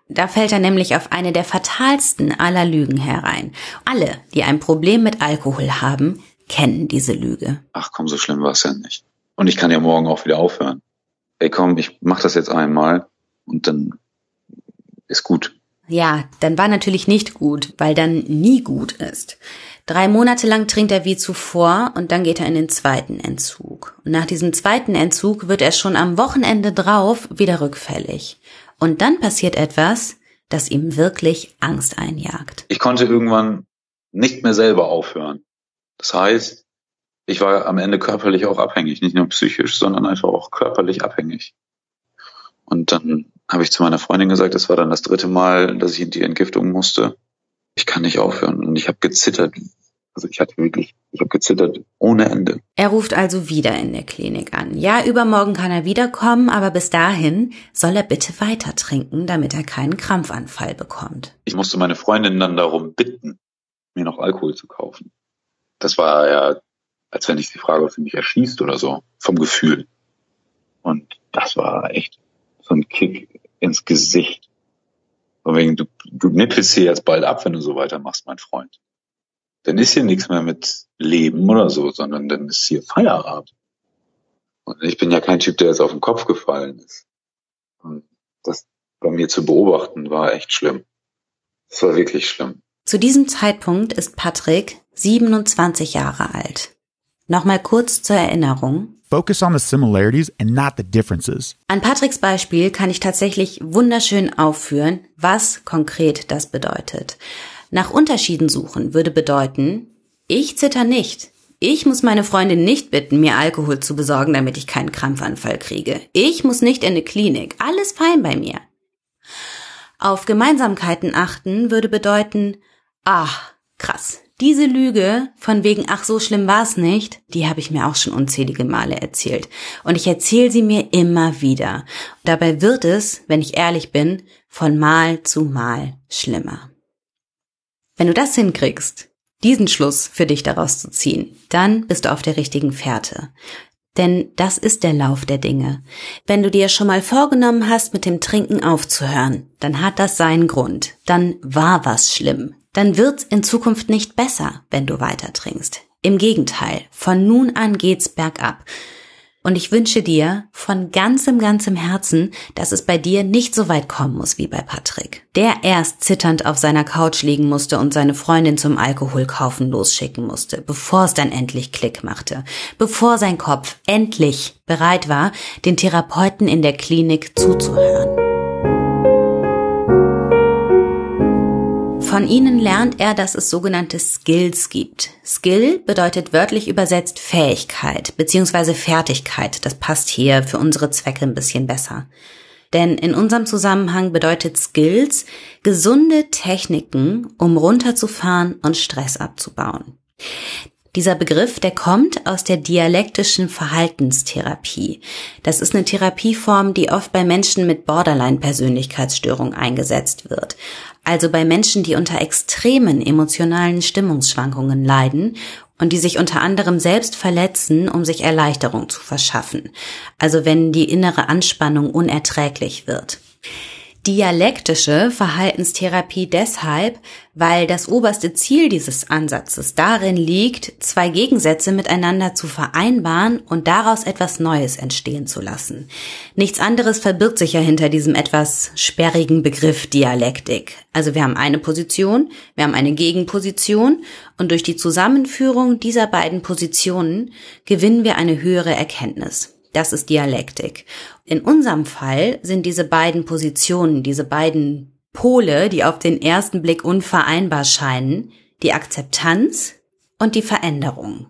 [0.10, 3.54] Da fällt er nämlich auf eine der fatalsten aller Lügen herein.
[3.86, 7.60] Alle, die ein Problem mit Alkohol haben, kennen diese Lüge.
[7.74, 9.07] Ach komm, so schlimm war es ja nicht.
[9.38, 10.82] Und ich kann ja morgen auch wieder aufhören.
[11.40, 13.08] Ey komm, ich mach das jetzt einmal
[13.46, 13.94] und dann
[15.08, 15.56] ist gut.
[15.88, 19.38] Ja, dann war natürlich nicht gut, weil dann nie gut ist.
[19.86, 23.98] Drei Monate lang trinkt er wie zuvor und dann geht er in den zweiten Entzug.
[24.04, 28.42] Und nach diesem zweiten Entzug wird er schon am Wochenende drauf wieder rückfällig.
[28.80, 30.18] Und dann passiert etwas,
[30.50, 32.66] das ihm wirklich Angst einjagt.
[32.68, 33.66] Ich konnte irgendwann
[34.12, 35.46] nicht mehr selber aufhören.
[35.98, 36.67] Das heißt,
[37.28, 41.54] ich war am Ende körperlich auch abhängig, nicht nur psychisch, sondern einfach auch körperlich abhängig.
[42.64, 45.94] Und dann habe ich zu meiner Freundin gesagt, das war dann das dritte Mal, dass
[45.94, 47.18] ich in die Entgiftung musste.
[47.76, 48.66] Ich kann nicht aufhören.
[48.66, 49.56] Und ich habe gezittert.
[50.14, 52.62] Also ich hatte wirklich, ich habe gezittert ohne Ende.
[52.76, 54.78] Er ruft also wieder in der Klinik an.
[54.78, 59.64] Ja, übermorgen kann er wiederkommen, aber bis dahin soll er bitte weiter trinken, damit er
[59.64, 61.36] keinen Krampfanfall bekommt.
[61.46, 63.38] Ich musste meine Freundin dann darum bitten,
[63.96, 65.12] mir noch Alkohol zu kaufen.
[65.80, 66.62] Das war ja,
[67.12, 69.88] als wenn ich die Frage für mich erschießt oder so, vom Gefühl.
[70.82, 72.20] Und das war echt
[72.62, 74.50] so ein Kick ins Gesicht.
[75.44, 78.80] Von wegen, du, du nippelst hier jetzt bald ab, wenn du so weitermachst, mein Freund.
[79.64, 83.54] Dann ist hier nichts mehr mit Leben oder so, sondern dann ist hier Feierabend.
[84.66, 87.06] Und ich bin ja kein Typ, der jetzt auf den Kopf gefallen ist.
[87.80, 88.04] Und
[88.44, 88.68] das
[89.00, 90.84] bei mir zu beobachten war echt schlimm.
[91.70, 92.62] Das war wirklich schlimm.
[92.86, 96.77] Zu diesem Zeitpunkt ist Patrick 27 Jahre alt.
[97.28, 98.96] Nochmal kurz zur Erinnerung.
[99.10, 101.56] Focus on the similarities and not the differences.
[101.68, 107.18] An Patricks Beispiel kann ich tatsächlich wunderschön aufführen, was konkret das bedeutet.
[107.70, 109.88] Nach Unterschieden suchen würde bedeuten,
[110.28, 111.32] ich zitter nicht.
[111.60, 116.02] Ich muss meine Freundin nicht bitten, mir Alkohol zu besorgen, damit ich keinen Krampfanfall kriege.
[116.14, 117.56] Ich muss nicht in eine Klinik.
[117.60, 118.60] Alles fein bei mir.
[120.00, 122.58] Auf Gemeinsamkeiten achten würde bedeuten,
[123.06, 123.30] ah,
[123.80, 127.96] krass, diese Lüge von wegen, ach so schlimm war's nicht, die habe ich mir auch
[127.96, 129.50] schon unzählige Male erzählt.
[129.84, 131.86] Und ich erzähle sie mir immer wieder.
[132.24, 136.70] Dabei wird es, wenn ich ehrlich bin, von Mal zu Mal schlimmer.
[137.96, 139.10] Wenn du das hinkriegst,
[139.44, 143.30] diesen Schluss für dich daraus zu ziehen, dann bist du auf der richtigen Fährte.
[143.98, 145.84] Denn das ist der Lauf der Dinge.
[146.28, 150.48] Wenn du dir schon mal vorgenommen hast, mit dem Trinken aufzuhören, dann hat das seinen
[150.48, 150.94] Grund.
[151.08, 155.82] Dann war was schlimm dann wird's in Zukunft nicht besser, wenn du weiter trinkst.
[156.02, 158.64] Im Gegenteil, von nun an geht's bergab.
[159.48, 163.88] Und ich wünsche dir von ganzem, ganzem Herzen, dass es bei dir nicht so weit
[163.88, 165.26] kommen muss wie bei Patrick.
[165.36, 170.62] Der erst zitternd auf seiner Couch liegen musste und seine Freundin zum Alkoholkaufen losschicken musste,
[170.62, 172.44] bevor es dann endlich Klick machte,
[172.78, 175.32] bevor sein Kopf endlich bereit war,
[175.64, 178.27] den Therapeuten in der Klinik zuzuhören.
[182.18, 185.12] Von ihnen lernt er, dass es sogenannte Skills gibt.
[185.24, 188.74] Skill bedeutet wörtlich übersetzt Fähigkeit bzw.
[188.74, 189.64] Fertigkeit.
[189.64, 192.08] Das passt hier für unsere Zwecke ein bisschen besser.
[192.74, 195.28] Denn in unserem Zusammenhang bedeutet Skills
[195.62, 200.00] gesunde Techniken, um runterzufahren und Stress abzubauen.
[200.98, 205.00] Dieser Begriff, der kommt aus der dialektischen Verhaltenstherapie.
[205.44, 210.58] Das ist eine Therapieform, die oft bei Menschen mit Borderline-Persönlichkeitsstörung eingesetzt wird.
[211.04, 215.36] Also bei Menschen, die unter extremen emotionalen Stimmungsschwankungen leiden
[215.78, 219.70] und die sich unter anderem selbst verletzen, um sich Erleichterung zu verschaffen.
[220.18, 223.20] Also wenn die innere Anspannung unerträglich wird
[224.08, 226.98] dialektische Verhaltenstherapie deshalb,
[227.36, 234.06] weil das oberste Ziel dieses Ansatzes darin liegt, zwei Gegensätze miteinander zu vereinbaren und daraus
[234.06, 235.90] etwas Neues entstehen zu lassen.
[236.36, 240.76] Nichts anderes verbirgt sich ja hinter diesem etwas sperrigen Begriff Dialektik.
[240.94, 244.04] Also wir haben eine Position, wir haben eine Gegenposition
[244.38, 247.34] und durch die Zusammenführung dieser beiden Positionen
[247.66, 249.57] gewinnen wir eine höhere Erkenntnis.
[249.78, 250.88] Das ist Dialektik.
[251.24, 256.84] In unserem Fall sind diese beiden Positionen, diese beiden Pole, die auf den ersten Blick
[256.84, 258.32] unvereinbar scheinen,
[258.64, 259.76] die Akzeptanz
[260.18, 261.28] und die Veränderung.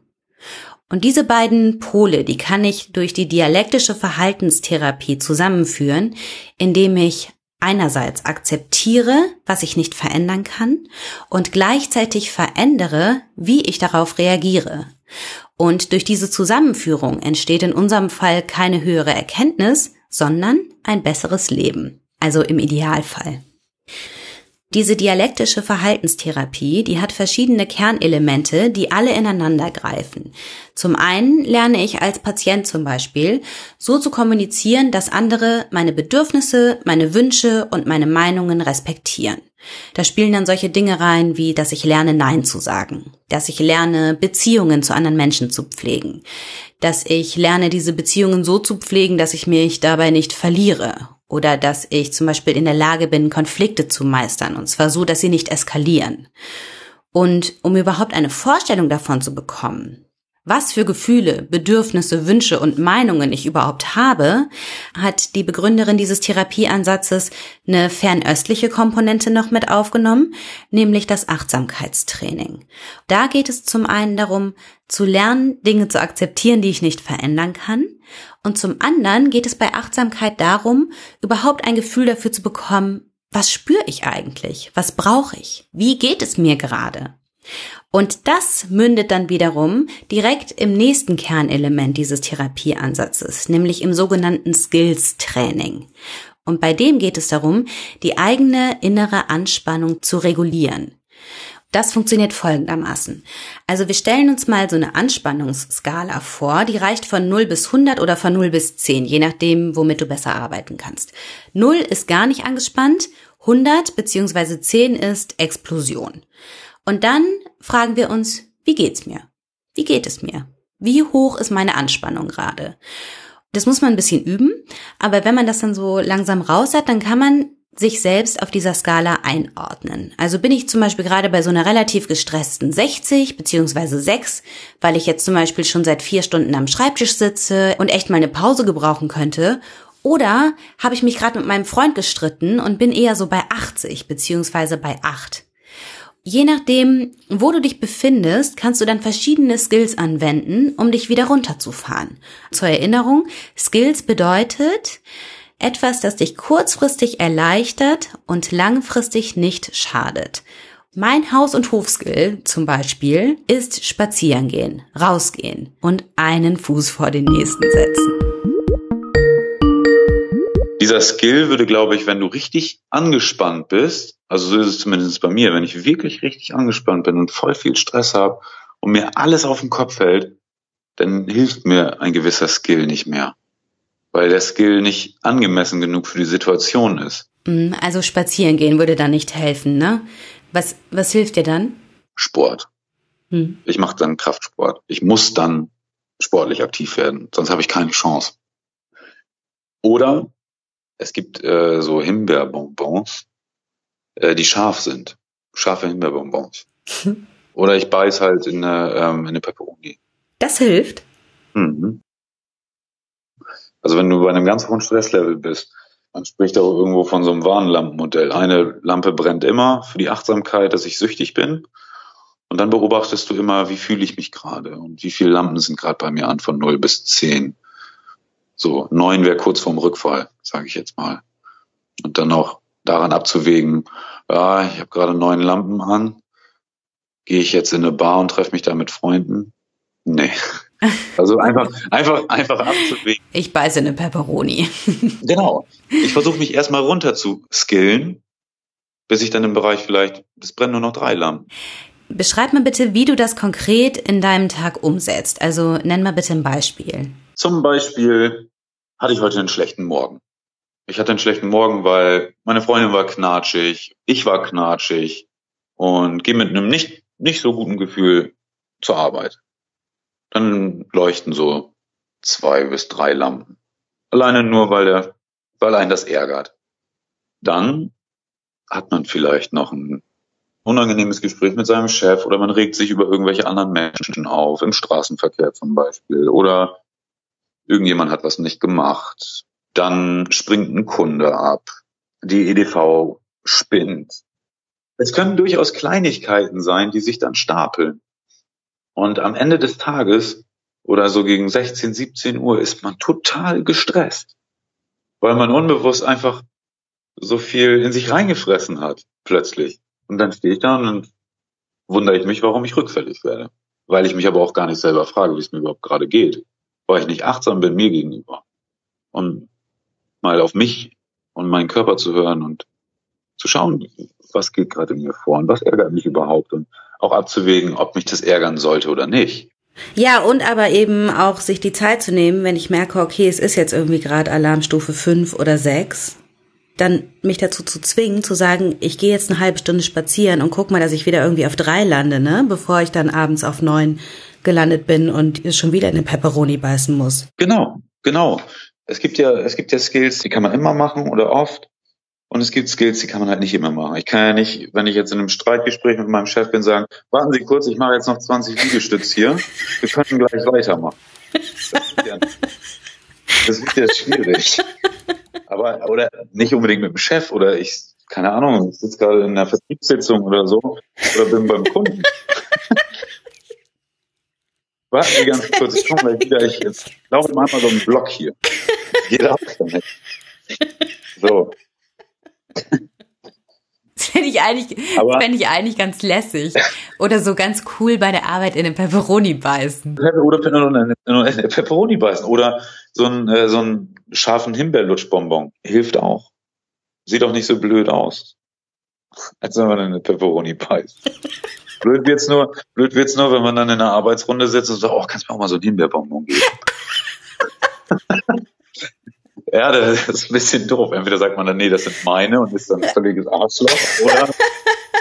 [0.89, 6.15] Und diese beiden Pole, die kann ich durch die dialektische Verhaltenstherapie zusammenführen,
[6.57, 10.87] indem ich einerseits akzeptiere, was ich nicht verändern kann
[11.29, 14.85] und gleichzeitig verändere, wie ich darauf reagiere.
[15.57, 22.01] Und durch diese Zusammenführung entsteht in unserem Fall keine höhere Erkenntnis, sondern ein besseres Leben.
[22.19, 23.43] Also im Idealfall.
[24.73, 30.33] Diese dialektische Verhaltenstherapie, die hat verschiedene Kernelemente, die alle ineinander greifen.
[30.75, 33.41] Zum einen lerne ich als Patient zum Beispiel
[33.77, 39.37] so zu kommunizieren, dass andere meine Bedürfnisse, meine Wünsche und meine Meinungen respektieren.
[39.93, 43.59] Da spielen dann solche Dinge rein, wie dass ich lerne Nein zu sagen, dass ich
[43.59, 46.23] lerne Beziehungen zu anderen Menschen zu pflegen,
[46.81, 51.57] dass ich lerne diese Beziehungen so zu pflegen, dass ich mich dabei nicht verliere oder
[51.57, 55.19] dass ich zum Beispiel in der Lage bin, Konflikte zu meistern, und zwar so, dass
[55.19, 56.27] sie nicht eskalieren.
[57.11, 60.07] Und um überhaupt eine Vorstellung davon zu bekommen,
[60.49, 64.47] was für Gefühle, Bedürfnisse, Wünsche und Meinungen ich überhaupt habe,
[64.97, 67.31] hat die Begründerin dieses Therapieansatzes
[67.67, 70.33] eine fernöstliche Komponente noch mit aufgenommen,
[70.71, 72.63] nämlich das Achtsamkeitstraining.
[73.07, 74.53] Da geht es zum einen darum,
[74.87, 77.85] zu lernen, Dinge zu akzeptieren, die ich nicht verändern kann.
[78.43, 80.91] Und zum anderen geht es bei Achtsamkeit darum,
[81.21, 84.71] überhaupt ein Gefühl dafür zu bekommen, was spüre ich eigentlich?
[84.73, 85.67] Was brauche ich?
[85.71, 87.13] Wie geht es mir gerade?
[87.91, 95.17] Und das mündet dann wiederum direkt im nächsten Kernelement dieses Therapieansatzes, nämlich im sogenannten Skills
[95.17, 95.87] Training.
[96.45, 97.65] Und bei dem geht es darum,
[98.03, 100.95] die eigene innere Anspannung zu regulieren.
[101.71, 103.23] Das funktioniert folgendermaßen.
[103.67, 107.99] Also wir stellen uns mal so eine Anspannungsskala vor, die reicht von 0 bis 100
[107.99, 111.11] oder von 0 bis 10, je nachdem, womit du besser arbeiten kannst.
[111.53, 113.09] 0 ist gar nicht angespannt,
[113.41, 114.61] 100 bzw.
[114.61, 116.23] 10 ist Explosion.
[116.85, 117.25] Und dann
[117.59, 119.23] fragen wir uns, wie geht's mir?
[119.75, 120.47] Wie geht es mir?
[120.79, 122.77] Wie hoch ist meine Anspannung gerade?
[123.51, 124.53] Das muss man ein bisschen üben,
[124.99, 128.51] aber wenn man das dann so langsam raus hat, dann kann man sich selbst auf
[128.51, 130.13] dieser Skala einordnen.
[130.17, 134.43] Also bin ich zum Beispiel gerade bei so einer relativ gestressten 60 beziehungsweise 6,
[134.81, 138.17] weil ich jetzt zum Beispiel schon seit vier Stunden am Schreibtisch sitze und echt mal
[138.17, 139.61] eine Pause gebrauchen könnte.
[140.03, 144.07] Oder habe ich mich gerade mit meinem Freund gestritten und bin eher so bei 80
[144.07, 145.43] beziehungsweise bei 8.
[146.29, 151.27] Je nachdem, wo du dich befindest, kannst du dann verschiedene Skills anwenden, um dich wieder
[151.27, 152.17] runterzufahren.
[152.51, 154.99] Zur Erinnerung, Skills bedeutet
[155.59, 160.43] etwas, das dich kurzfristig erleichtert und langfristig nicht schadet.
[160.95, 167.25] Mein Haus- und Hofskill zum Beispiel ist spazieren gehen, rausgehen und einen Fuß vor den
[167.25, 168.13] nächsten setzen.
[170.81, 175.21] Dieser Skill würde, glaube ich, wenn du richtig angespannt bist, also so ist es zumindest
[175.21, 178.39] bei mir, wenn ich wirklich richtig angespannt bin und voll viel Stress habe
[178.79, 180.37] und mir alles auf den Kopf fällt,
[180.95, 183.35] dann hilft mir ein gewisser Skill nicht mehr,
[184.17, 187.29] weil der Skill nicht angemessen genug für die Situation ist.
[187.45, 190.01] Mm, also spazieren gehen würde da nicht helfen, ne?
[190.51, 191.79] Was, was hilft dir dann?
[192.15, 192.67] Sport.
[193.29, 193.59] Hm.
[193.63, 194.81] Ich mache dann Kraftsport.
[194.87, 195.69] Ich muss dann
[196.19, 198.33] sportlich aktiv werden, sonst habe ich keine Chance.
[199.83, 200.31] Oder
[200.97, 203.27] es gibt äh, so Himbeerbonbons,
[204.15, 205.15] äh, die scharf sind.
[205.53, 206.65] Scharfe Himbeerbonbons.
[207.53, 209.99] Oder ich beiß halt in eine, ähm, in eine Peperoni.
[210.39, 211.03] Das hilft.
[211.53, 212.01] Mhm.
[213.81, 215.73] Also wenn du bei einem ganz hohen Stresslevel bist,
[216.13, 218.31] man spricht auch irgendwo von so einem Warnlampenmodell.
[218.31, 221.67] Eine Lampe brennt immer für die Achtsamkeit, dass ich süchtig bin.
[222.49, 225.77] Und dann beobachtest du immer, wie fühle ich mich gerade und wie viele Lampen sind
[225.77, 227.55] gerade bei mir an von 0 bis 10.
[228.55, 231.21] So, neun wäre kurz vorm Rückfall, sage ich jetzt mal.
[232.03, 233.83] Und dann auch daran abzuwägen,
[234.29, 236.21] ja, ich habe gerade neun Lampen an,
[237.25, 239.53] gehe ich jetzt in eine Bar und treffe mich da mit Freunden?
[240.05, 240.31] Nee.
[241.17, 243.23] Also einfach, einfach, einfach abzuwägen.
[243.33, 244.69] Ich beiße eine Pepperoni.
[245.23, 245.67] genau.
[245.89, 248.21] Ich versuche mich erstmal runter zu skillen,
[249.07, 251.47] bis ich dann im Bereich vielleicht, es brennen nur noch drei Lampen.
[252.09, 255.41] Beschreib mal bitte, wie du das konkret in deinem Tag umsetzt.
[255.41, 257.11] Also nenn mal bitte ein Beispiel.
[257.33, 258.49] Zum Beispiel
[258.97, 260.19] hatte ich heute einen schlechten Morgen.
[260.85, 265.27] Ich hatte einen schlechten Morgen, weil meine Freundin war knatschig, ich war knatschig
[265.75, 268.33] und gehe mit einem nicht, nicht so guten Gefühl
[268.81, 269.39] zur Arbeit.
[270.29, 271.73] Dann leuchten so
[272.21, 273.57] zwei bis drei Lampen.
[274.09, 275.15] Alleine nur, weil der,
[275.59, 276.55] weil einen das ärgert.
[277.41, 277.93] Dann
[278.69, 280.03] hat man vielleicht noch ein
[280.63, 284.73] unangenehmes Gespräch mit seinem Chef oder man regt sich über irgendwelche anderen Menschen auf, im
[284.73, 286.79] Straßenverkehr zum Beispiel, oder
[287.65, 289.45] irgendjemand hat was nicht gemacht
[289.77, 291.69] dann springt ein Kunde ab,
[292.23, 294.23] die EDV spinnt.
[294.97, 298.01] Es können durchaus Kleinigkeiten sein, die sich dann stapeln.
[298.97, 300.43] Und am Ende des Tages
[300.81, 304.35] oder so gegen 16, 17 Uhr ist man total gestresst,
[305.19, 306.41] weil man unbewusst einfach
[307.15, 309.79] so viel in sich reingefressen hat, plötzlich.
[310.07, 311.11] Und dann stehe ich da und
[311.85, 313.51] wundere ich mich, warum ich rückfällig werde.
[313.85, 316.43] Weil ich mich aber auch gar nicht selber frage, wie es mir überhaupt gerade geht.
[316.87, 318.45] Weil ich nicht achtsam bin mir gegenüber.
[319.11, 319.47] Und
[320.21, 320.97] mal auf mich
[321.33, 322.65] und meinen Körper zu hören und
[323.37, 323.87] zu schauen,
[324.33, 326.65] was geht gerade in mir vor und was ärgert mich überhaupt und
[326.99, 329.49] auch abzuwägen, ob mich das ärgern sollte oder nicht.
[329.95, 333.39] Ja, und aber eben auch sich die Zeit zu nehmen, wenn ich merke, okay, es
[333.39, 336.17] ist jetzt irgendwie gerade Alarmstufe 5 oder 6,
[336.77, 340.49] dann mich dazu zu zwingen, zu sagen, ich gehe jetzt eine halbe Stunde spazieren und
[340.49, 343.61] guck mal, dass ich wieder irgendwie auf drei lande, ne, bevor ich dann abends auf
[343.61, 343.99] neun
[344.43, 347.27] gelandet bin und schon wieder in den Pepperoni beißen muss.
[347.37, 348.39] Genau, genau
[348.87, 351.69] es gibt ja, es gibt ja Skills, die kann man immer machen oder oft.
[352.29, 353.95] Und es gibt Skills, die kann man halt nicht immer machen.
[353.95, 356.85] Ich kann ja nicht, wenn ich jetzt in einem Streitgespräch mit meinem Chef bin, sagen,
[357.09, 359.37] warten Sie kurz, ich mache jetzt noch 20 Liegestütz hier.
[359.79, 360.97] Wir können gleich weitermachen.
[363.47, 364.59] Das wird ja, schwierig.
[365.45, 369.31] Aber, oder nicht unbedingt mit dem Chef oder ich, keine Ahnung, ich sitze gerade in
[369.31, 372.03] einer Vertriebssitzung oder so oder bin beim Kunden.
[374.89, 376.41] Warten Sie ganz kurz, ich komme gleich wieder.
[376.41, 378.33] Ich jetzt laufe mal so einen Block hier.
[379.09, 379.83] Jeder damit.
[381.21, 381.51] So.
[383.95, 384.79] Das fände ich eigentlich,
[385.19, 386.53] fände ich eigentlich ganz lässig.
[386.99, 389.97] Oder so ganz cool bei der Arbeit in den Pepperoni beißen.
[391.07, 392.25] Oder in Pepperoni beißen.
[392.25, 392.61] Oder
[392.93, 395.51] so einen, äh, so einen scharfen Himbeerlutschbonbon.
[395.63, 396.29] Hilft auch.
[397.05, 398.35] Sieht auch nicht so blöd aus.
[399.39, 401.09] Als wenn man eine Pepperoni beißt.
[401.81, 404.93] Blöd wird's nur, blöd wird's nur, wenn man dann in einer Arbeitsrunde sitzt und sagt,
[404.93, 406.41] oh, kannst du mir auch mal so einen Himbeerbonbon geben?
[409.57, 410.91] Ja, das ist ein bisschen doof.
[410.91, 413.69] Entweder sagt man dann, nee, das sind meine und ist dann ein völliges Arschloch,
[414.03, 414.29] oder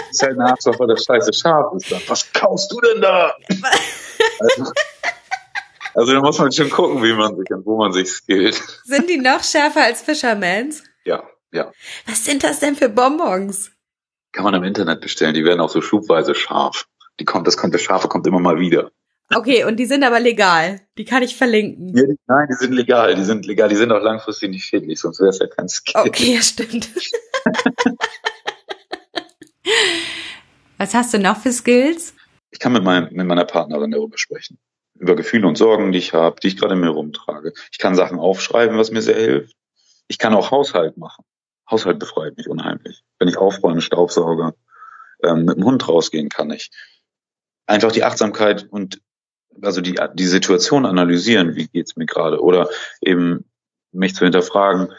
[0.09, 1.91] ist halt ein Arschloch, weil das scheiße scharf ist.
[1.91, 3.35] Dann, was kaust du denn da?
[4.39, 4.71] also,
[5.93, 8.55] also da muss man schon gucken, wie man sich und wo man sich skillt.
[8.83, 10.83] Sind die noch schärfer als Fishermans?
[11.05, 11.71] Ja, ja.
[12.07, 13.71] Was sind das denn für Bonbons?
[14.31, 15.33] Kann man im Internet bestellen.
[15.33, 16.87] Die werden auch so schubweise scharf.
[17.19, 18.91] Die kommt, das kommt, das Scharfe kommt immer mal wieder.
[19.33, 20.81] Okay, und die sind aber legal.
[20.97, 21.95] Die kann ich verlinken.
[21.95, 23.13] Ja, die, nein, die sind legal.
[23.15, 23.67] Die sind legal.
[23.67, 26.01] Die sind auch langfristig nicht schädlich, sonst wäre es ja kein Skill.
[26.01, 26.89] Okay, ja, stimmt.
[30.77, 32.13] Was hast du noch für Skills?
[32.51, 34.57] Ich kann mit, meinem, mit meiner Partnerin darüber sprechen.
[34.95, 37.53] Über Gefühle und Sorgen, die ich habe, die ich gerade in mir rumtrage.
[37.71, 39.55] Ich kann Sachen aufschreiben, was mir sehr hilft.
[40.07, 41.25] Ich kann auch Haushalt machen.
[41.69, 43.03] Haushalt befreit mich unheimlich.
[43.19, 44.53] Wenn ich aufräume, Staubsauger,
[45.21, 46.71] ähm, mit dem Hund rausgehen kann ich.
[47.65, 49.01] Einfach die Achtsamkeit und
[49.61, 52.69] also die, die Situation analysieren, wie geht's mir gerade, oder
[53.01, 53.45] eben
[53.91, 54.89] mich zu hinterfragen,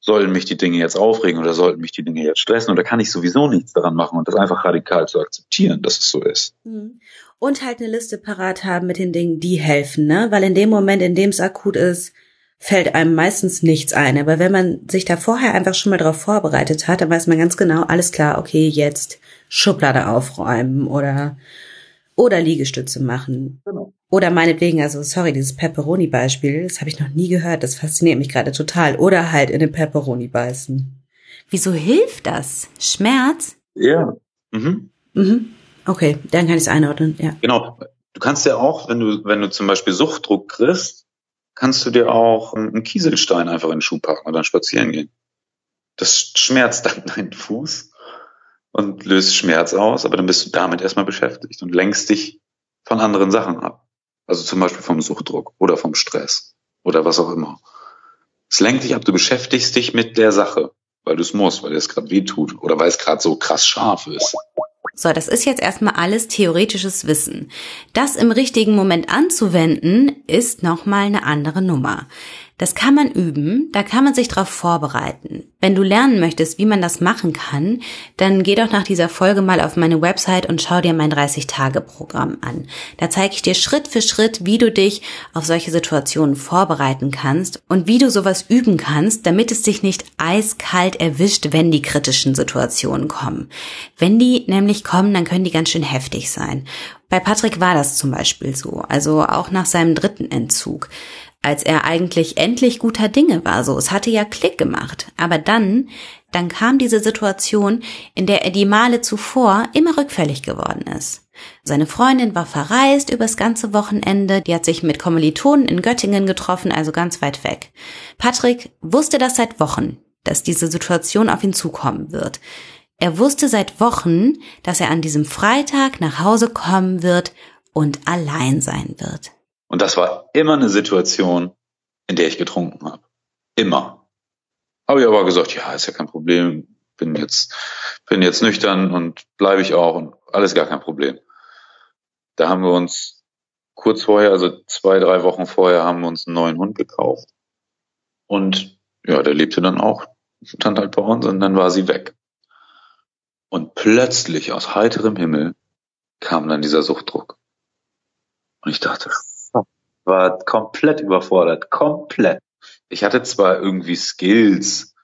[0.00, 3.00] sollen mich die Dinge jetzt aufregen oder sollten mich die Dinge jetzt stressen oder kann
[3.00, 6.54] ich sowieso nichts daran machen und das einfach radikal zu akzeptieren, dass es so ist.
[6.62, 7.00] Mhm.
[7.38, 10.28] Und halt eine Liste parat haben mit den Dingen, die helfen, ne?
[10.30, 12.12] Weil in dem Moment, in dem es akut ist,
[12.58, 14.16] fällt einem meistens nichts ein.
[14.16, 17.38] Aber wenn man sich da vorher einfach schon mal darauf vorbereitet hat, dann weiß man
[17.38, 21.36] ganz genau, alles klar, okay, jetzt Schublade aufräumen oder
[22.14, 23.60] oder Liegestütze machen.
[23.64, 23.92] Genau.
[24.08, 28.28] Oder meinetwegen, also sorry, dieses Pepperoni-Beispiel, das habe ich noch nie gehört, das fasziniert mich
[28.28, 28.96] gerade total.
[28.96, 31.04] Oder halt in den Pepperoni beißen.
[31.50, 32.68] Wieso hilft das?
[32.78, 33.56] Schmerz?
[33.74, 34.16] Ja.
[34.52, 34.90] Mhm.
[35.14, 35.46] Mhm.
[35.86, 37.36] Okay, dann kann ich es einordnen, ja.
[37.40, 37.78] Genau.
[38.12, 41.06] Du kannst ja auch, wenn du, wenn du zum Beispiel Suchtdruck kriegst,
[41.54, 45.10] kannst du dir auch einen Kieselstein einfach in den Schuh packen und dann spazieren gehen.
[45.96, 47.90] Das schmerzt dann deinen Fuß
[48.72, 52.40] und löst Schmerz aus, aber dann bist du damit erstmal beschäftigt und lenkst dich
[52.84, 53.85] von anderen Sachen ab.
[54.26, 57.60] Also zum Beispiel vom Suchtdruck oder vom Stress oder was auch immer.
[58.50, 60.72] Es lenkt dich ab, du beschäftigst dich mit der Sache,
[61.04, 63.66] weil du es musst, weil es gerade weh tut oder weil es gerade so krass
[63.66, 64.34] scharf ist.
[64.98, 67.50] So, das ist jetzt erstmal alles theoretisches Wissen.
[67.92, 72.08] Das im richtigen Moment anzuwenden, ist nochmal eine andere Nummer.
[72.58, 75.44] Das kann man üben, da kann man sich darauf vorbereiten.
[75.60, 77.82] Wenn du lernen möchtest, wie man das machen kann,
[78.16, 82.38] dann geh doch nach dieser Folge mal auf meine Website und schau dir mein 30-Tage-Programm
[82.40, 82.66] an.
[82.96, 85.02] Da zeige ich dir Schritt für Schritt, wie du dich
[85.34, 90.06] auf solche Situationen vorbereiten kannst und wie du sowas üben kannst, damit es dich nicht
[90.16, 93.50] eiskalt erwischt, wenn die kritischen Situationen kommen.
[93.98, 96.66] Wenn die nämlich kommen, dann können die ganz schön heftig sein.
[97.08, 100.88] Bei Patrick war das zum Beispiel so, also auch nach seinem dritten Entzug
[101.46, 103.62] als er eigentlich endlich guter Dinge war.
[103.62, 105.12] So, es hatte ja Klick gemacht.
[105.16, 105.88] Aber dann,
[106.32, 107.84] dann kam diese Situation,
[108.16, 111.28] in der er die Male zuvor immer rückfällig geworden ist.
[111.62, 116.72] Seine Freundin war verreist übers ganze Wochenende, die hat sich mit Kommilitonen in Göttingen getroffen,
[116.72, 117.70] also ganz weit weg.
[118.18, 122.40] Patrick wusste das seit Wochen, dass diese Situation auf ihn zukommen wird.
[122.98, 124.32] Er wusste seit Wochen,
[124.64, 127.34] dass er an diesem Freitag nach Hause kommen wird
[127.72, 129.30] und allein sein wird.
[129.68, 131.56] Und das war immer eine Situation,
[132.06, 133.02] in der ich getrunken habe.
[133.56, 134.08] Immer.
[134.88, 136.76] Habe ich aber gesagt, ja, ist ja kein Problem.
[136.96, 137.54] Bin jetzt,
[138.08, 141.18] bin jetzt nüchtern und bleibe ich auch und alles gar kein Problem.
[142.36, 143.24] Da haben wir uns
[143.74, 147.28] kurz vorher, also zwei, drei Wochen vorher, haben wir uns einen neuen Hund gekauft.
[148.26, 150.06] Und ja, der lebte dann auch,
[150.42, 152.14] stand halt bei uns und dann war sie weg.
[153.48, 155.54] Und plötzlich aus heiterem Himmel
[156.20, 157.38] kam dann dieser Suchtdruck.
[158.62, 159.10] Und ich dachte,
[160.06, 162.40] war komplett überfordert, komplett.
[162.88, 164.94] Ich hatte zwar irgendwie Skills,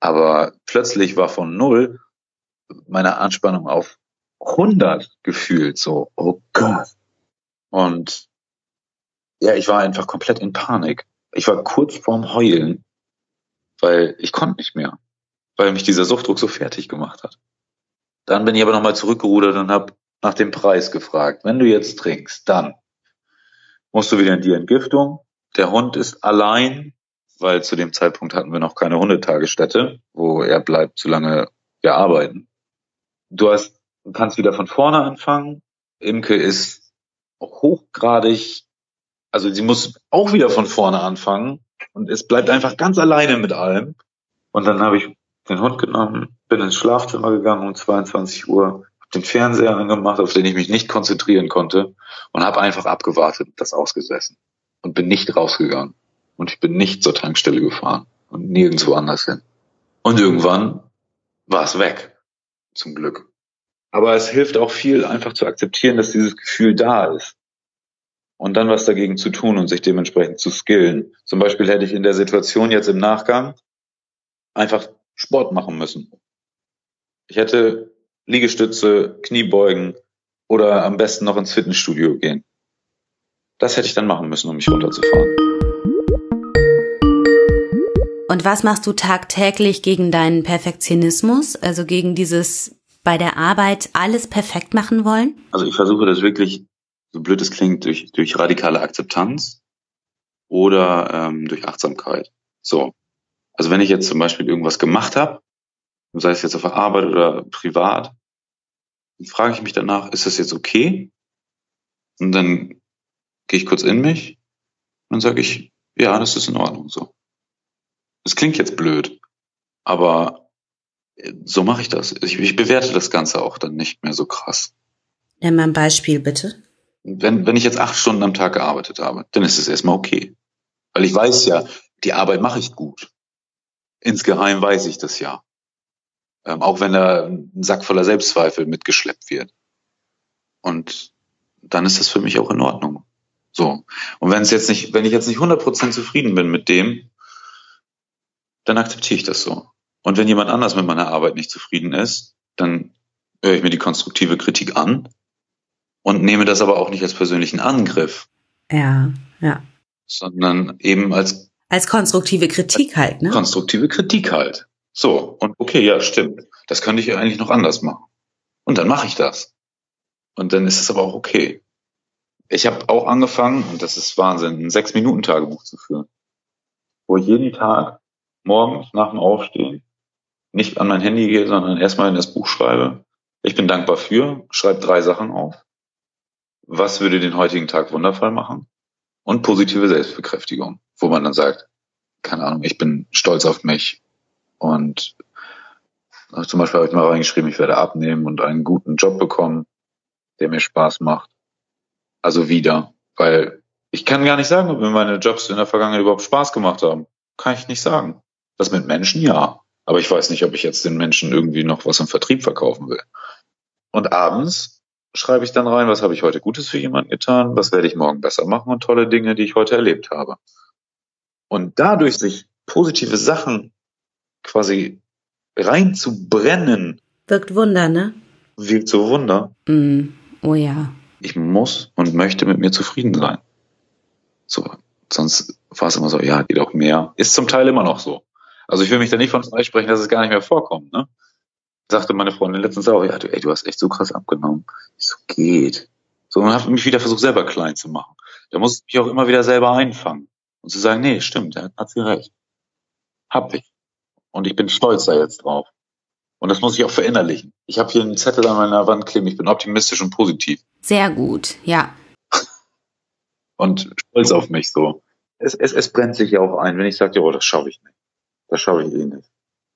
[0.00, 2.00] aber plötzlich war von null
[2.86, 3.98] meine Anspannung auf
[4.40, 6.88] 100 gefühlt, so, oh Gott.
[7.70, 8.28] Und
[9.40, 11.06] ja, ich war einfach komplett in Panik.
[11.32, 12.84] Ich war kurz vorm Heulen,
[13.80, 14.98] weil ich konnte nicht mehr,
[15.56, 17.38] weil mich dieser Suchtdruck so fertig gemacht hat.
[18.26, 21.44] Dann bin ich aber nochmal zurückgerudert und habe nach dem Preis gefragt.
[21.44, 22.74] Wenn du jetzt trinkst, dann
[23.92, 25.20] musst du wieder in die Entgiftung.
[25.56, 26.94] Der Hund ist allein,
[27.38, 31.48] weil zu dem Zeitpunkt hatten wir noch keine Hundetagesstätte, wo er bleibt, solange
[31.82, 32.48] wir arbeiten.
[33.30, 33.80] Du hast,
[34.12, 35.62] kannst wieder von vorne anfangen.
[35.98, 36.92] Imke ist
[37.40, 38.62] hochgradig,
[39.30, 43.52] also sie muss auch wieder von vorne anfangen und es bleibt einfach ganz alleine mit
[43.52, 43.94] allem.
[44.52, 45.16] Und dann habe ich
[45.48, 50.44] den Hund genommen, bin ins Schlafzimmer gegangen um 22 Uhr, den Fernseher angemacht, auf den
[50.44, 51.94] ich mich nicht konzentrieren konnte
[52.32, 54.36] und habe einfach abgewartet, das ausgesessen
[54.82, 55.94] und bin nicht rausgegangen
[56.36, 59.42] und ich bin nicht zur Tankstelle gefahren und nirgendwo anders hin.
[60.02, 60.82] Und irgendwann
[61.46, 62.16] war es weg,
[62.74, 63.28] zum Glück.
[63.90, 67.36] Aber es hilft auch viel, einfach zu akzeptieren, dass dieses Gefühl da ist.
[68.38, 71.14] Und dann was dagegen zu tun und sich dementsprechend zu skillen.
[71.24, 73.54] Zum Beispiel hätte ich in der Situation jetzt im Nachgang
[74.54, 76.10] einfach Sport machen müssen.
[77.28, 77.91] Ich hätte
[78.26, 79.94] Liegestütze, Kniebeugen
[80.48, 82.44] oder am besten noch ins Fitnessstudio gehen.
[83.58, 85.36] Das hätte ich dann machen müssen, um mich runterzufahren.
[88.28, 94.26] Und was machst du tagtäglich gegen deinen Perfektionismus, also gegen dieses bei der Arbeit alles
[94.26, 95.38] perfekt machen wollen?
[95.50, 96.64] Also ich versuche das wirklich,
[97.12, 99.60] so blöd es klingt, durch, durch radikale Akzeptanz
[100.48, 102.32] oder ähm, durch Achtsamkeit.
[102.62, 102.92] So.
[103.52, 105.41] Also wenn ich jetzt zum Beispiel irgendwas gemacht habe,
[106.20, 108.14] sei es jetzt auf der Arbeit oder privat,
[109.18, 111.10] dann frage ich mich danach, ist das jetzt okay?
[112.18, 112.80] Und dann
[113.48, 114.38] gehe ich kurz in mich
[115.08, 117.14] und dann sage ich, ja, das ist in Ordnung so.
[118.24, 119.20] Es klingt jetzt blöd,
[119.84, 120.50] aber
[121.44, 122.12] so mache ich das.
[122.22, 124.74] Ich, ich bewerte das Ganze auch dann nicht mehr so krass.
[125.40, 126.62] Nimm mal ein Beispiel, bitte.
[127.02, 130.36] Wenn, wenn ich jetzt acht Stunden am Tag gearbeitet habe, dann ist es erstmal okay.
[130.92, 131.64] Weil ich weiß ja,
[132.04, 133.10] die Arbeit mache ich gut.
[134.00, 135.42] Insgeheim weiß ich das ja.
[136.44, 139.52] Ähm, auch wenn da ein Sack voller Selbstzweifel mitgeschleppt wird.
[140.60, 141.12] Und
[141.62, 143.04] dann ist das für mich auch in Ordnung.
[143.52, 143.84] So.
[144.18, 147.10] Und wenn es jetzt nicht, wenn ich jetzt nicht 100% zufrieden bin mit dem,
[148.64, 149.68] dann akzeptiere ich das so.
[150.02, 152.92] Und wenn jemand anders mit meiner Arbeit nicht zufrieden ist, dann
[153.44, 155.08] höre ich mir die konstruktive Kritik an
[156.02, 158.28] und nehme das aber auch nicht als persönlichen Angriff.
[158.70, 159.62] Ja, ja.
[160.06, 163.30] Sondern eben als als konstruktive Kritik halt, ne?
[163.30, 164.66] Konstruktive Kritik halt.
[164.92, 166.46] So, und okay, ja, stimmt.
[166.66, 168.04] Das könnte ich eigentlich noch anders machen.
[168.64, 169.54] Und dann mache ich das.
[170.36, 171.62] Und dann ist es aber auch okay.
[172.48, 176.08] Ich habe auch angefangen, und das ist Wahnsinn, ein Sechs-Minuten-Tagebuch zu führen.
[177.06, 178.00] Wo ich jeden Tag
[178.44, 179.82] morgens nach dem Aufstehen
[180.52, 183.04] nicht an mein Handy gehe, sondern erstmal in das Buch schreibe.
[183.42, 185.64] Ich bin dankbar für, schreibe drei Sachen auf.
[186.66, 188.68] Was würde den heutigen Tag wundervoll machen?
[189.24, 191.68] Und positive Selbstbekräftigung, wo man dann sagt,
[192.22, 194.02] keine Ahnung, ich bin stolz auf mich.
[194.62, 195.16] Und
[196.30, 199.66] also zum Beispiel habe ich mal reingeschrieben, ich werde abnehmen und einen guten Job bekommen,
[200.38, 201.30] der mir Spaß macht.
[202.22, 206.00] Also wieder, weil ich kann gar nicht sagen, ob mir meine Jobs in der Vergangenheit
[206.00, 207.06] überhaupt Spaß gemacht haben.
[207.36, 208.22] Kann ich nicht sagen.
[208.56, 209.60] Das mit Menschen, ja.
[209.84, 212.88] Aber ich weiß nicht, ob ich jetzt den Menschen irgendwie noch was im Vertrieb verkaufen
[212.88, 213.02] will.
[213.90, 214.80] Und abends
[215.14, 217.96] schreibe ich dann rein, was habe ich heute Gutes für jemanden getan, was werde ich
[217.96, 220.36] morgen besser machen und tolle Dinge, die ich heute erlebt habe.
[221.48, 223.72] Und dadurch sich positive Sachen
[224.42, 225.00] quasi
[225.56, 227.00] reinzubrennen.
[227.26, 228.14] Wirkt Wunder, ne?
[228.56, 229.54] Wirkt so Wunder.
[229.66, 230.08] Mm,
[230.42, 230.92] oh ja.
[231.20, 233.38] Ich muss und möchte mit mir zufrieden sein.
[234.46, 234.68] So,
[235.12, 237.12] sonst war es immer so, ja, geht auch mehr.
[237.16, 238.24] Ist zum Teil immer noch so.
[238.68, 241.08] Also ich will mich da nicht von freisprechen, dass es gar nicht mehr vorkommt, ne?
[241.90, 244.64] Sagte meine Freundin letztens auch, ja, du, ey, du hast echt so krass abgenommen.
[244.96, 245.90] Ich so, geht.
[246.28, 248.14] So, und habe mich wieder versucht, selber klein zu machen.
[248.50, 250.28] Da muss ich mich auch immer wieder selber einfangen.
[250.62, 252.32] Und zu sagen, nee, stimmt, da hat sie recht.
[253.28, 253.71] Hab ich.
[254.32, 255.68] Und ich bin stolz da jetzt drauf.
[256.38, 257.52] Und das muss ich auch verinnerlichen.
[257.66, 260.60] Ich habe hier einen Zettel an meiner Wand kleben, ich bin optimistisch und positiv.
[260.80, 261.94] Sehr gut, ja.
[263.56, 265.02] Und stolz auf mich so.
[265.38, 267.80] Es, es, es brennt sich ja auch ein, wenn ich sage, oh, das schaffe ich
[267.82, 267.94] nicht.
[268.48, 269.30] Das schaffe ich eh nicht.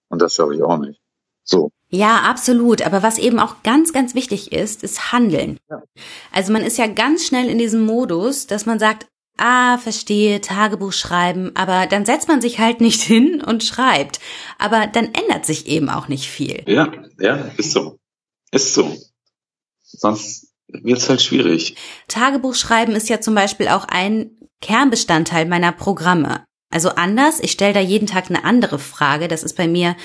[0.09, 1.01] Und das schaffe ich auch nicht.
[1.45, 1.71] So.
[1.89, 2.83] Ja, absolut.
[2.83, 5.59] Aber was eben auch ganz, ganz wichtig ist, ist Handeln.
[5.71, 5.83] Ja.
[6.33, 9.07] Also man ist ja ganz schnell in diesem Modus, dass man sagt,
[9.39, 14.21] ah, verstehe, Tagebuch schreiben, aber dann setzt man sich halt nicht hin und schreibt.
[14.59, 16.63] Aber dann ändert sich eben auch nicht viel.
[16.67, 17.99] Ja, ja, ist so.
[18.53, 18.97] Ist so.
[19.83, 21.77] Sonst wird's halt schwierig.
[22.09, 24.31] Tagebuch schreiben ist ja zum Beispiel auch ein
[24.61, 26.45] Kernbestandteil meiner Programme.
[26.71, 29.29] Also anders, ich stelle da jeden Tag eine andere Frage.
[29.29, 29.97] Das ist bei mir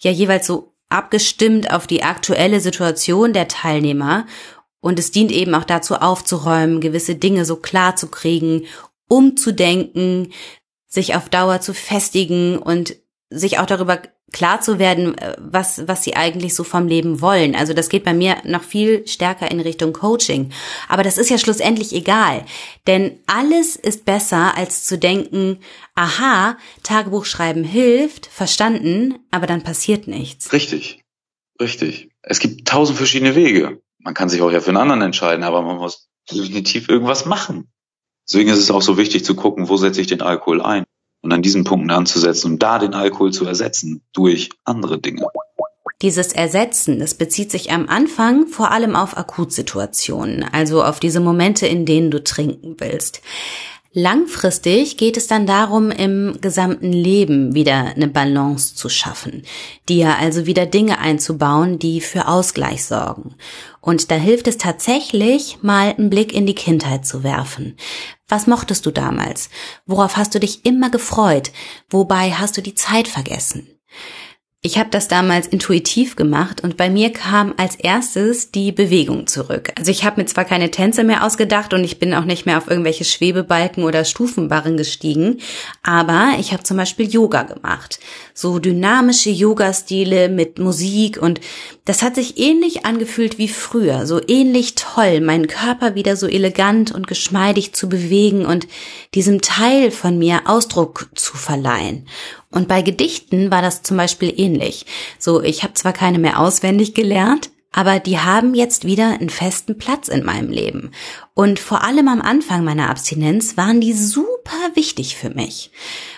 [0.00, 4.26] ja jeweils so abgestimmt auf die aktuelle Situation der Teilnehmer.
[4.80, 8.66] Und es dient eben auch dazu aufzuräumen, gewisse Dinge so klar zu kriegen,
[9.08, 10.32] umzudenken,
[10.86, 12.96] sich auf Dauer zu festigen und
[13.30, 14.00] sich auch darüber
[14.32, 17.54] klar zu werden, äh, was, was sie eigentlich so vom Leben wollen.
[17.54, 20.52] Also das geht bei mir noch viel stärker in Richtung Coaching.
[20.88, 22.44] Aber das ist ja schlussendlich egal.
[22.86, 25.58] Denn alles ist besser, als zu denken,
[25.94, 30.52] aha, Tagebuch schreiben hilft, verstanden, aber dann passiert nichts.
[30.52, 31.02] Richtig.
[31.60, 32.10] Richtig.
[32.22, 33.80] Es gibt tausend verschiedene Wege.
[33.98, 37.70] Man kann sich auch ja für einen anderen entscheiden, aber man muss definitiv irgendwas machen.
[38.28, 40.84] Deswegen ist es auch so wichtig zu gucken, wo setze ich den Alkohol ein
[41.22, 45.26] und an diesen Punkten anzusetzen und da den Alkohol zu ersetzen durch andere Dinge.
[46.00, 51.66] Dieses Ersetzen, das bezieht sich am Anfang vor allem auf Akutsituationen, also auf diese Momente,
[51.66, 53.20] in denen du trinken willst.
[53.92, 59.44] Langfristig geht es dann darum, im gesamten Leben wieder eine Balance zu schaffen,
[59.88, 63.34] dir also wieder Dinge einzubauen, die für Ausgleich sorgen.
[63.80, 67.76] Und da hilft es tatsächlich, mal einen Blick in die Kindheit zu werfen.
[68.28, 69.48] Was mochtest du damals?
[69.86, 71.50] Worauf hast du dich immer gefreut?
[71.88, 73.68] Wobei hast du die Zeit vergessen?
[74.60, 79.70] Ich habe das damals intuitiv gemacht und bei mir kam als erstes die Bewegung zurück.
[79.78, 82.58] Also ich habe mir zwar keine Tänze mehr ausgedacht und ich bin auch nicht mehr
[82.58, 85.38] auf irgendwelche Schwebebalken oder Stufenbarren gestiegen,
[85.84, 88.00] aber ich habe zum Beispiel Yoga gemacht.
[88.34, 91.40] So dynamische Yoga-Stile mit Musik und
[91.84, 96.90] das hat sich ähnlich angefühlt wie früher, so ähnlich toll, meinen Körper wieder so elegant
[96.90, 98.66] und geschmeidig zu bewegen und
[99.14, 102.08] diesem Teil von mir Ausdruck zu verleihen.
[102.50, 104.86] Und bei Gedichten war das zum Beispiel ähnlich.
[105.18, 109.76] So, ich habe zwar keine mehr auswendig gelernt, aber die haben jetzt wieder einen festen
[109.76, 110.90] Platz in meinem Leben.
[111.34, 115.70] Und vor allem am Anfang meiner Abstinenz waren die super wichtig für mich.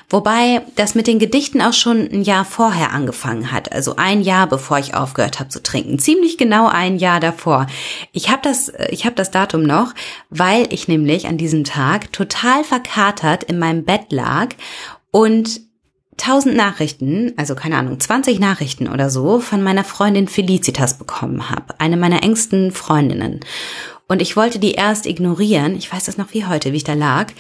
[0.09, 4.49] Wobei das mit den Gedichten auch schon ein Jahr vorher angefangen hat, also ein Jahr
[4.49, 7.67] bevor ich aufgehört habe zu trinken, ziemlich genau ein Jahr davor.
[8.13, 9.95] Ich habe das, ich habe das Datum noch,
[10.29, 14.49] weil ich nämlich an diesem Tag total verkatert in meinem Bett lag
[15.13, 15.61] und
[16.23, 21.75] 1000 Nachrichten, also keine Ahnung, 20 Nachrichten oder so von meiner Freundin Felicitas bekommen habe,
[21.79, 23.41] eine meiner engsten Freundinnen.
[24.09, 26.95] Und ich wollte die erst ignorieren, ich weiß das noch wie heute, wie ich da
[26.95, 27.33] lag,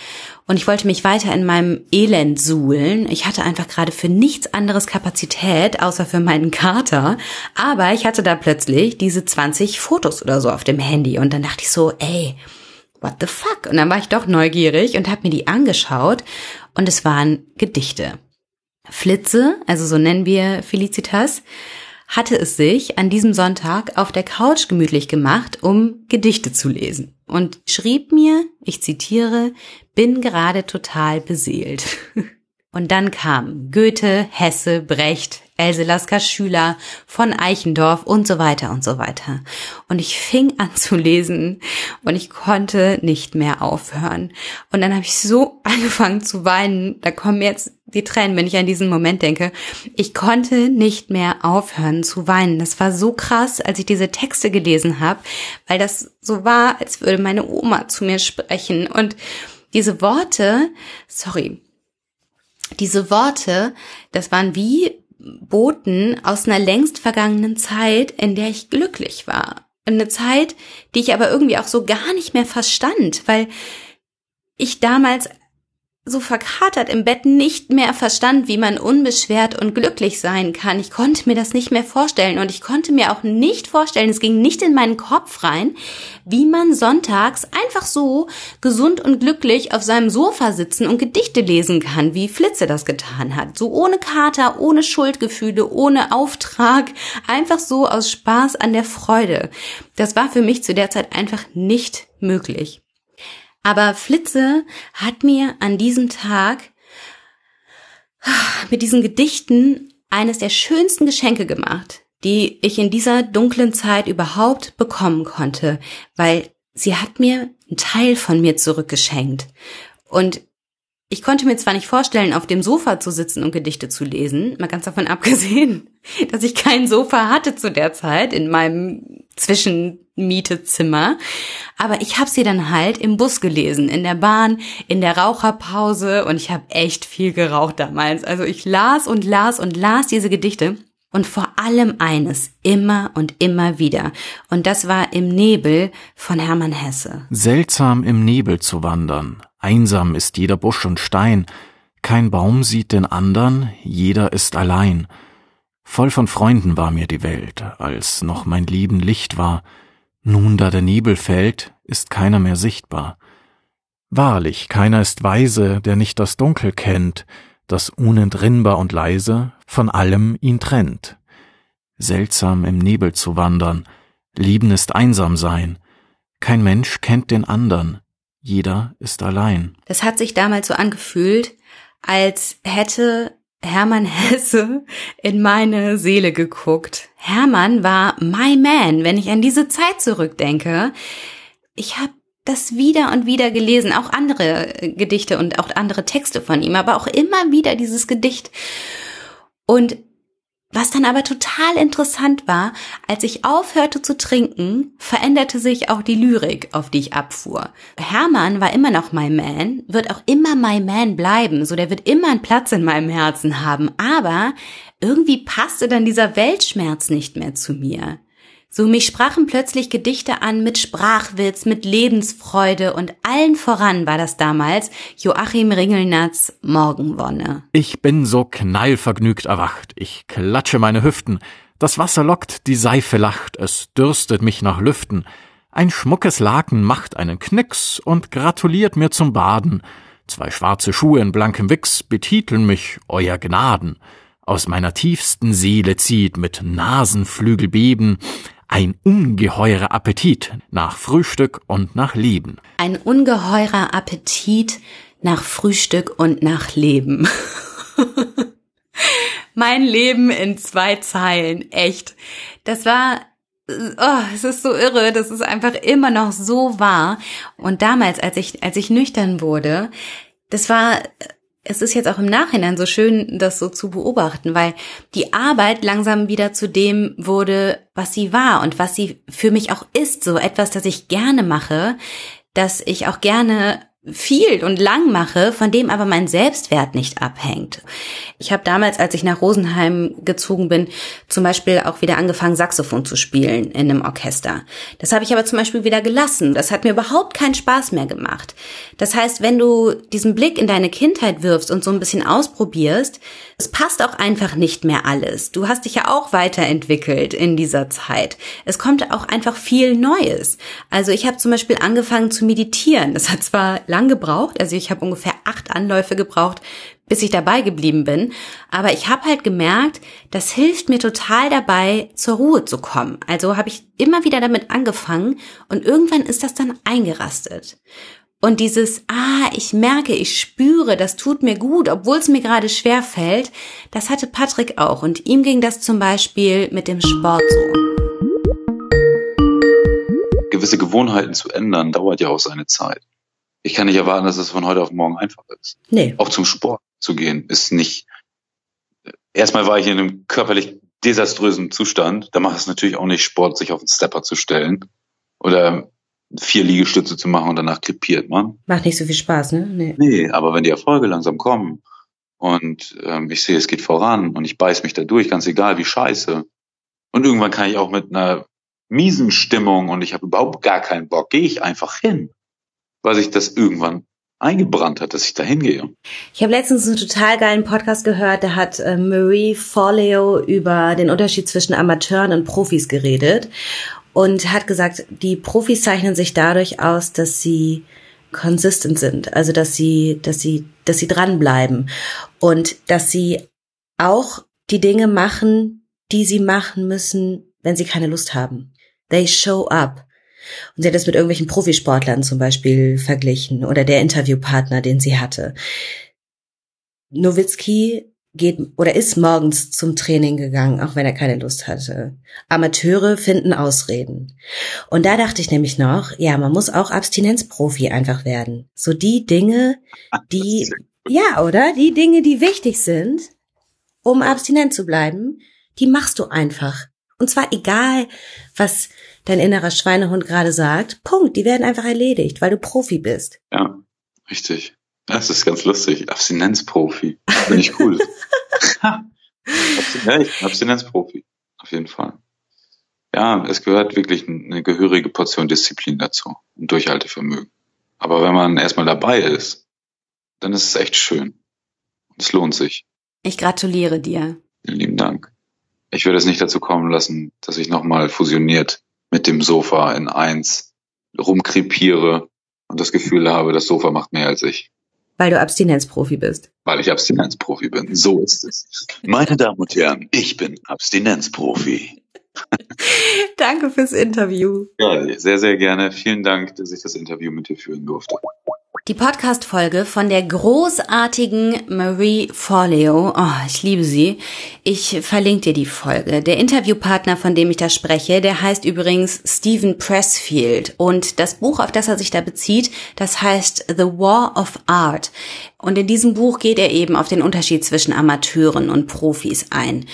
[0.47, 3.11] und ich wollte mich weiter in meinem Elend suhlen.
[3.11, 7.19] Ich hatte einfach gerade für nichts anderes Kapazität, außer für meinen Kater,
[7.57, 11.43] aber ich hatte da plötzlich diese 20 Fotos oder so auf dem Handy und dann
[11.43, 12.37] dachte ich so, ey,
[13.01, 13.67] what the fuck?
[13.69, 16.23] Und dann war ich doch neugierig und habe mir die angeschaut
[16.75, 18.19] und es waren Gedichte.
[18.91, 21.43] Flitze, also so nennen wir Felicitas,
[22.09, 27.15] hatte es sich an diesem Sonntag auf der Couch gemütlich gemacht, um Gedichte zu lesen
[27.31, 29.53] und schrieb mir, ich zitiere,
[29.95, 31.99] bin gerade total beseelt.
[32.73, 38.83] Und dann kam Goethe, Hesse, Brecht, Else Lasker Schüler, von Eichendorf und so weiter und
[38.83, 39.41] so weiter.
[39.89, 41.61] Und ich fing an zu lesen
[42.03, 44.33] und ich konnte nicht mehr aufhören.
[44.73, 48.57] Und dann habe ich so angefangen zu weinen, da kommen jetzt die Tränen, wenn ich
[48.57, 49.53] an diesen Moment denke.
[49.97, 52.59] Ich konnte nicht mehr aufhören zu weinen.
[52.59, 55.21] Das war so krass, als ich diese Texte gelesen habe,
[55.67, 58.87] weil das so war, als würde meine Oma zu mir sprechen.
[58.87, 59.17] Und
[59.75, 60.71] diese Worte,
[61.07, 61.61] sorry,
[62.79, 63.75] diese Worte,
[64.13, 65.00] das waren wie
[65.41, 69.67] Boten aus einer längst vergangenen Zeit, in der ich glücklich war.
[69.85, 70.57] Eine Zeit,
[70.95, 73.49] die ich aber irgendwie auch so gar nicht mehr verstand, weil
[74.57, 75.29] ich damals
[76.07, 80.81] so verkatert im Bett nicht mehr verstand, wie man unbeschwert und glücklich sein kann.
[80.81, 84.19] Ich konnte mir das nicht mehr vorstellen und ich konnte mir auch nicht vorstellen, es
[84.19, 85.77] ging nicht in meinen Kopf rein,
[86.25, 88.29] wie man sonntags einfach so
[88.63, 93.37] gesund und glücklich auf seinem Sofa sitzen und Gedichte lesen kann, wie Flitze das getan
[93.37, 93.59] hat.
[93.59, 96.91] So ohne Kater, ohne Schuldgefühle, ohne Auftrag,
[97.27, 99.51] einfach so aus Spaß an der Freude.
[99.97, 102.81] Das war für mich zu der Zeit einfach nicht möglich.
[103.63, 106.71] Aber Flitze hat mir an diesem Tag
[108.71, 114.77] mit diesen Gedichten eines der schönsten Geschenke gemacht, die ich in dieser dunklen Zeit überhaupt
[114.77, 115.79] bekommen konnte,
[116.17, 119.47] weil sie hat mir einen Teil von mir zurückgeschenkt.
[120.09, 120.43] Und
[121.13, 124.57] ich konnte mir zwar nicht vorstellen, auf dem Sofa zu sitzen und Gedichte zu lesen,
[124.61, 125.91] mal ganz davon abgesehen,
[126.31, 131.19] dass ich kein Sofa hatte zu der Zeit in meinem Zwischenmietezimmer,
[131.77, 136.25] aber ich habe sie dann halt im Bus gelesen, in der Bahn, in der Raucherpause
[136.27, 138.23] und ich habe echt viel geraucht damals.
[138.23, 140.77] Also ich las und las und las diese Gedichte
[141.11, 144.13] und vor allem eines, immer und immer wieder.
[144.49, 147.27] Und das war im Nebel von Hermann Hesse.
[147.31, 151.47] Seltsam im Nebel zu wandern, einsam ist jeder Busch und Stein,
[152.03, 155.07] kein Baum sieht den andern, jeder ist allein.
[155.85, 159.63] Voll von Freunden war mir die Welt, als noch mein Leben Licht war.
[160.23, 163.19] Nun, da der Nebel fällt, ist keiner mehr sichtbar.
[164.11, 167.27] Wahrlich, keiner ist weise, der nicht das Dunkel kennt,
[167.67, 171.19] das unentrinnbar und leise von allem ihn trennt.
[171.97, 173.85] Seltsam im Nebel zu wandern,
[174.37, 175.79] lieben ist einsam sein,
[176.41, 178.01] kein Mensch kennt den andern,
[178.43, 179.77] jeder ist allein.
[179.87, 181.55] Das hat sich damals so angefühlt,
[182.03, 184.85] als hätte Hermann Hesse
[185.23, 187.09] in meine Seele geguckt.
[187.17, 190.93] Hermann war my man, wenn ich an diese Zeit zurückdenke.
[191.75, 192.13] Ich habe
[192.45, 196.97] das wieder und wieder gelesen, auch andere Gedichte und auch andere Texte von ihm, aber
[196.97, 198.51] auch immer wieder dieses Gedicht.
[199.67, 199.99] Und
[200.73, 202.73] was dann aber total interessant war,
[203.09, 207.71] als ich aufhörte zu trinken, veränderte sich auch die Lyrik, auf die ich abfuhr.
[207.99, 212.09] Hermann war immer noch my man, wird auch immer my man bleiben, so der wird
[212.09, 214.55] immer einen Platz in meinem Herzen haben, aber
[215.01, 218.21] irgendwie passte dann dieser Weltschmerz nicht mehr zu mir.
[218.73, 224.37] So mich sprachen plötzlich Gedichte an mit Sprachwitz, mit Lebensfreude und allen voran war das
[224.37, 227.65] damals Joachim Ringelnatz Morgenwonne.
[227.73, 231.41] Ich bin so knallvergnügt erwacht, ich klatsche meine Hüften,
[231.81, 235.25] das Wasser lockt, die Seife lacht, es dürstet mich nach Lüften,
[235.73, 239.83] ein schmuckes Laken macht einen Knicks und gratuliert mir zum Baden,
[240.29, 243.99] zwei schwarze Schuhe in blankem Wichs betiteln mich Euer Gnaden,
[244.43, 248.19] aus meiner tiefsten Seele zieht mit Nasenflügelbeben
[248.71, 252.57] ein ungeheurer Appetit nach Frühstück und nach Leben.
[252.79, 254.81] Ein ungeheurer Appetit
[255.21, 257.29] nach Frühstück und nach Leben.
[259.55, 262.15] mein Leben in zwei Zeilen, echt.
[262.65, 263.21] Das war
[263.69, 267.19] oh, es ist so irre, das ist einfach immer noch so wahr.
[267.57, 269.91] Und damals, als ich, als ich nüchtern wurde,
[270.49, 271.01] das war
[271.63, 274.75] es ist jetzt auch im Nachhinein so schön, das so zu beobachten, weil
[275.15, 279.71] die Arbeit langsam wieder zu dem wurde, was sie war und was sie für mich
[279.71, 281.97] auch ist, so etwas, das ich gerne mache,
[282.55, 287.83] dass ich auch gerne viel und lang mache, von dem aber mein Selbstwert nicht abhängt.
[288.39, 290.89] Ich habe damals, als ich nach Rosenheim gezogen bin,
[291.29, 294.63] zum Beispiel auch wieder angefangen, Saxophon zu spielen in einem Orchester.
[294.99, 296.55] Das habe ich aber zum Beispiel wieder gelassen.
[296.55, 298.55] Das hat mir überhaupt keinen Spaß mehr gemacht.
[298.97, 303.21] Das heißt, wenn du diesen Blick in deine Kindheit wirfst und so ein bisschen ausprobierst,
[303.59, 305.53] es passt auch einfach nicht mehr alles.
[305.53, 308.39] Du hast dich ja auch weiterentwickelt in dieser Zeit.
[308.65, 310.57] Es kommt auch einfach viel Neues.
[310.89, 313.13] Also ich habe zum Beispiel angefangen zu meditieren.
[313.13, 316.63] Das hat zwar lang gebraucht, also ich habe ungefähr acht Anläufe gebraucht,
[317.07, 318.33] bis ich dabei geblieben bin.
[318.71, 323.19] Aber ich habe halt gemerkt, das hilft mir total dabei, zur Ruhe zu kommen.
[323.27, 325.39] Also habe ich immer wieder damit angefangen
[325.69, 327.79] und irgendwann ist das dann eingerastet.
[328.43, 332.71] Und dieses, ah, ich merke, ich spüre, das tut mir gut, obwohl es mir gerade
[332.71, 333.53] schwer fällt,
[333.91, 335.03] das hatte Patrick auch.
[335.03, 337.59] Und ihm ging das zum Beispiel mit dem Sport so.
[340.51, 343.03] Gewisse Gewohnheiten zu ändern, dauert ja auch seine Zeit.
[343.63, 345.79] Ich kann nicht erwarten, dass es von heute auf morgen einfach ist.
[345.91, 346.15] Nee.
[346.17, 348.07] Auch zum Sport zu gehen, ist nicht.
[349.33, 352.29] Erstmal war ich in einem körperlich desaströsen Zustand.
[352.33, 354.81] Da macht es natürlich auch nicht Sport, sich auf den Stepper zu stellen.
[355.39, 355.91] Oder
[356.39, 358.59] vier Liegestütze zu machen und danach krepiert man.
[358.67, 359.67] Macht nicht so viel Spaß, ne?
[359.67, 361.83] Nee, nee aber wenn die Erfolge langsam kommen
[362.39, 365.79] und ähm, ich sehe, es geht voran und ich beiß mich da durch, ganz egal
[365.79, 366.45] wie scheiße.
[367.13, 368.47] Und irgendwann kann ich auch mit einer
[368.89, 372.31] miesen Stimmung und ich habe überhaupt gar keinen Bock, gehe ich einfach hin,
[373.03, 374.05] weil sich das irgendwann
[374.41, 375.91] eingebrannt hat, dass ich da hingehe.
[376.33, 381.11] Ich habe letztens einen total geilen Podcast gehört, da hat äh, Marie Forleo über den
[381.11, 383.51] Unterschied zwischen Amateuren und Profis geredet
[384.15, 387.85] und hat gesagt, die Profis zeichnen sich dadurch aus, dass sie
[388.33, 391.91] consistent sind, also dass sie, dass sie, dass sie dranbleiben
[392.39, 393.49] und dass sie
[393.99, 398.73] auch die Dinge machen, die sie machen müssen, wenn sie keine Lust haben.
[399.11, 400.07] They show up.
[400.77, 405.19] Und sie hat das mit irgendwelchen Profisportlern zum Beispiel verglichen oder der Interviewpartner, den sie
[405.19, 405.55] hatte.
[407.11, 412.17] Nowitzki geht oder ist morgens zum Training gegangen, auch wenn er keine Lust hatte.
[412.49, 414.37] Amateure finden Ausreden.
[414.89, 418.69] Und da dachte ich nämlich noch, ja, man muss auch Abstinenzprofi einfach werden.
[418.75, 419.79] So die Dinge,
[420.33, 420.71] die,
[421.09, 421.73] ja, oder?
[421.77, 423.23] Die Dinge, die wichtig sind,
[424.03, 425.41] um abstinent zu bleiben,
[425.79, 426.87] die machst du einfach.
[427.19, 428.07] Und zwar egal,
[428.57, 428.89] was
[429.31, 431.03] dein innerer Schweinehund gerade sagt.
[431.05, 431.37] Punkt.
[431.37, 433.41] Die werden einfach erledigt, weil du Profi bist.
[433.53, 433.79] Ja,
[434.31, 434.75] richtig.
[435.07, 436.11] Das ist ganz lustig.
[436.11, 437.19] Abstinenzprofi.
[437.29, 437.99] Finde ich cool.
[438.83, 441.25] ja, ich Abstinenzprofi.
[441.59, 442.15] Auf jeden Fall.
[443.15, 447.51] Ja, es gehört wirklich eine gehörige Portion Disziplin dazu und Durchhaltevermögen.
[447.99, 449.67] Aber wenn man erstmal dabei ist,
[450.39, 451.35] dann ist es echt schön.
[452.09, 452.85] Und es lohnt sich.
[453.23, 454.41] Ich gratuliere dir.
[454.65, 455.33] Vielen lieben Dank.
[455.91, 460.09] Ich würde es nicht dazu kommen lassen, dass ich nochmal fusioniert mit dem Sofa in
[460.09, 460.75] eins
[461.19, 462.29] rumkrepiere
[462.69, 464.71] und das Gefühl habe, das Sofa macht mehr als ich.
[465.19, 466.51] Weil du Abstinenzprofi bist.
[466.65, 467.95] Weil ich Abstinenzprofi bin.
[467.95, 468.87] So ist es.
[469.03, 472.03] Meine Damen und Herren, ich bin Abstinenzprofi.
[473.37, 474.67] Danke fürs Interview.
[474.79, 475.93] Ja, sehr, sehr gerne.
[475.93, 478.17] Vielen Dank, dass ich das Interview mit dir führen durfte.
[478.91, 483.15] Die Podcast-Folge von der großartigen Marie Forleo.
[483.17, 484.19] Oh, ich liebe sie.
[484.65, 486.25] Ich verlinke dir die Folge.
[486.25, 490.75] Der Interviewpartner, von dem ich da spreche, der heißt übrigens Stephen Pressfield.
[490.77, 495.13] Und das Buch, auf das er sich da bezieht, das heißt The War of Art.
[495.61, 499.87] Und in diesem Buch geht er eben auf den Unterschied zwischen Amateuren und Profis ein.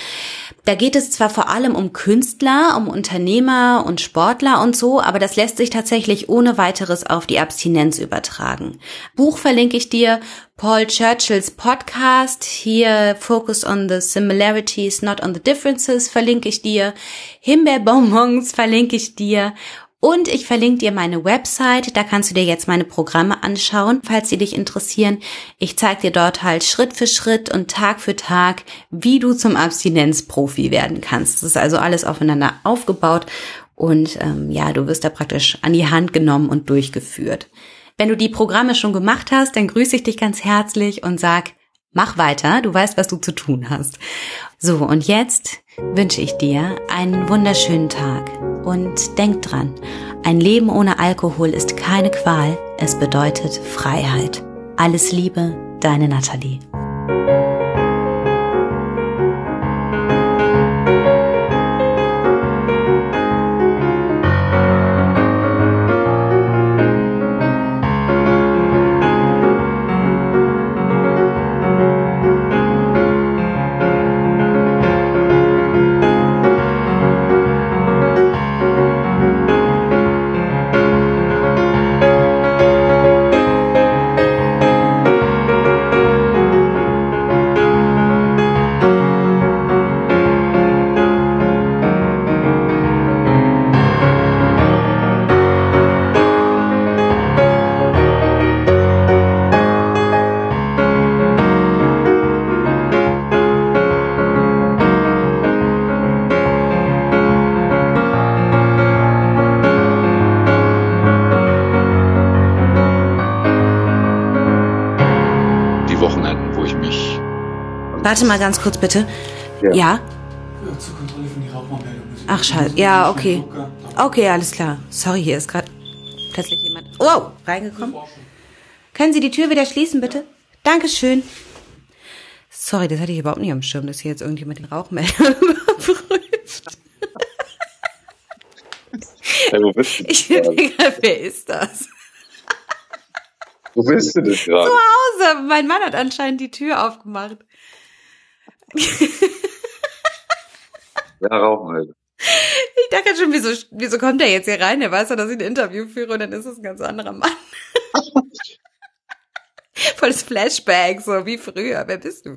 [0.64, 5.20] Da geht es zwar vor allem um Künstler, um Unternehmer und Sportler und so, aber
[5.20, 8.80] das lässt sich tatsächlich ohne weiteres auf die Abstinenz übertragen.
[9.14, 10.20] Buch verlinke ich dir,
[10.56, 16.94] Paul Churchills Podcast, hier Focus on the Similarities, not on the Differences verlinke ich dir,
[17.40, 19.52] Himbeerbonbons verlinke ich dir
[20.01, 24.28] und ich verlinke dir meine Website, da kannst du dir jetzt meine Programme anschauen, falls
[24.28, 25.18] sie dich interessieren.
[25.59, 29.57] Ich zeige dir dort halt Schritt für Schritt und Tag für Tag, wie du zum
[29.57, 31.36] Abstinenzprofi werden kannst.
[31.36, 33.26] Das ist also alles aufeinander aufgebaut
[33.74, 37.49] und ähm, ja, du wirst da praktisch an die Hand genommen und durchgeführt.
[37.99, 41.53] Wenn du die Programme schon gemacht hast, dann grüße ich dich ganz herzlich und sag,
[41.92, 43.99] mach weiter, du weißt, was du zu tun hast.
[44.59, 48.30] So, und jetzt wünsche ich dir einen wunderschönen Tag
[48.64, 49.74] und denk dran,
[50.24, 54.42] ein Leben ohne Alkohol ist keine Qual, es bedeutet Freiheit.
[54.76, 56.59] Alles Liebe, deine Nathalie.
[118.07, 119.04] Warte mal ganz kurz bitte.
[119.61, 119.74] Ja?
[119.74, 120.00] Ja.
[122.28, 122.76] Ach, scheiße.
[122.76, 123.42] Ja, okay.
[123.96, 124.78] Okay, alles klar.
[124.90, 125.66] Sorry, hier ist gerade
[126.32, 126.86] plötzlich jemand.
[127.00, 127.96] Wow, reingekommen.
[128.94, 130.24] Können Sie die Tür wieder schließen, bitte?
[130.62, 131.24] Dankeschön.
[132.48, 136.78] Sorry, das hatte ich überhaupt nicht am Schirm, dass hier jetzt irgendjemand den Rauchmelder überprüft.
[139.50, 141.88] Hey, wo bist du Ich denke, wer ist das?
[143.74, 144.70] Wo bist du denn gerade?
[144.70, 145.42] Zu Hause.
[145.48, 147.38] Mein Mann hat anscheinend die Tür aufgemacht.
[151.20, 151.94] Ja, Rauchmelder.
[152.18, 154.82] Ich dachte schon, wieso, wieso kommt er jetzt hier rein?
[154.82, 157.12] Er weiß ja, dass ich ein Interview führe und dann ist es ein ganz anderer
[157.12, 157.30] Mann.
[159.96, 161.84] Volles Flashback, so wie früher.
[161.86, 162.36] Wer bist du?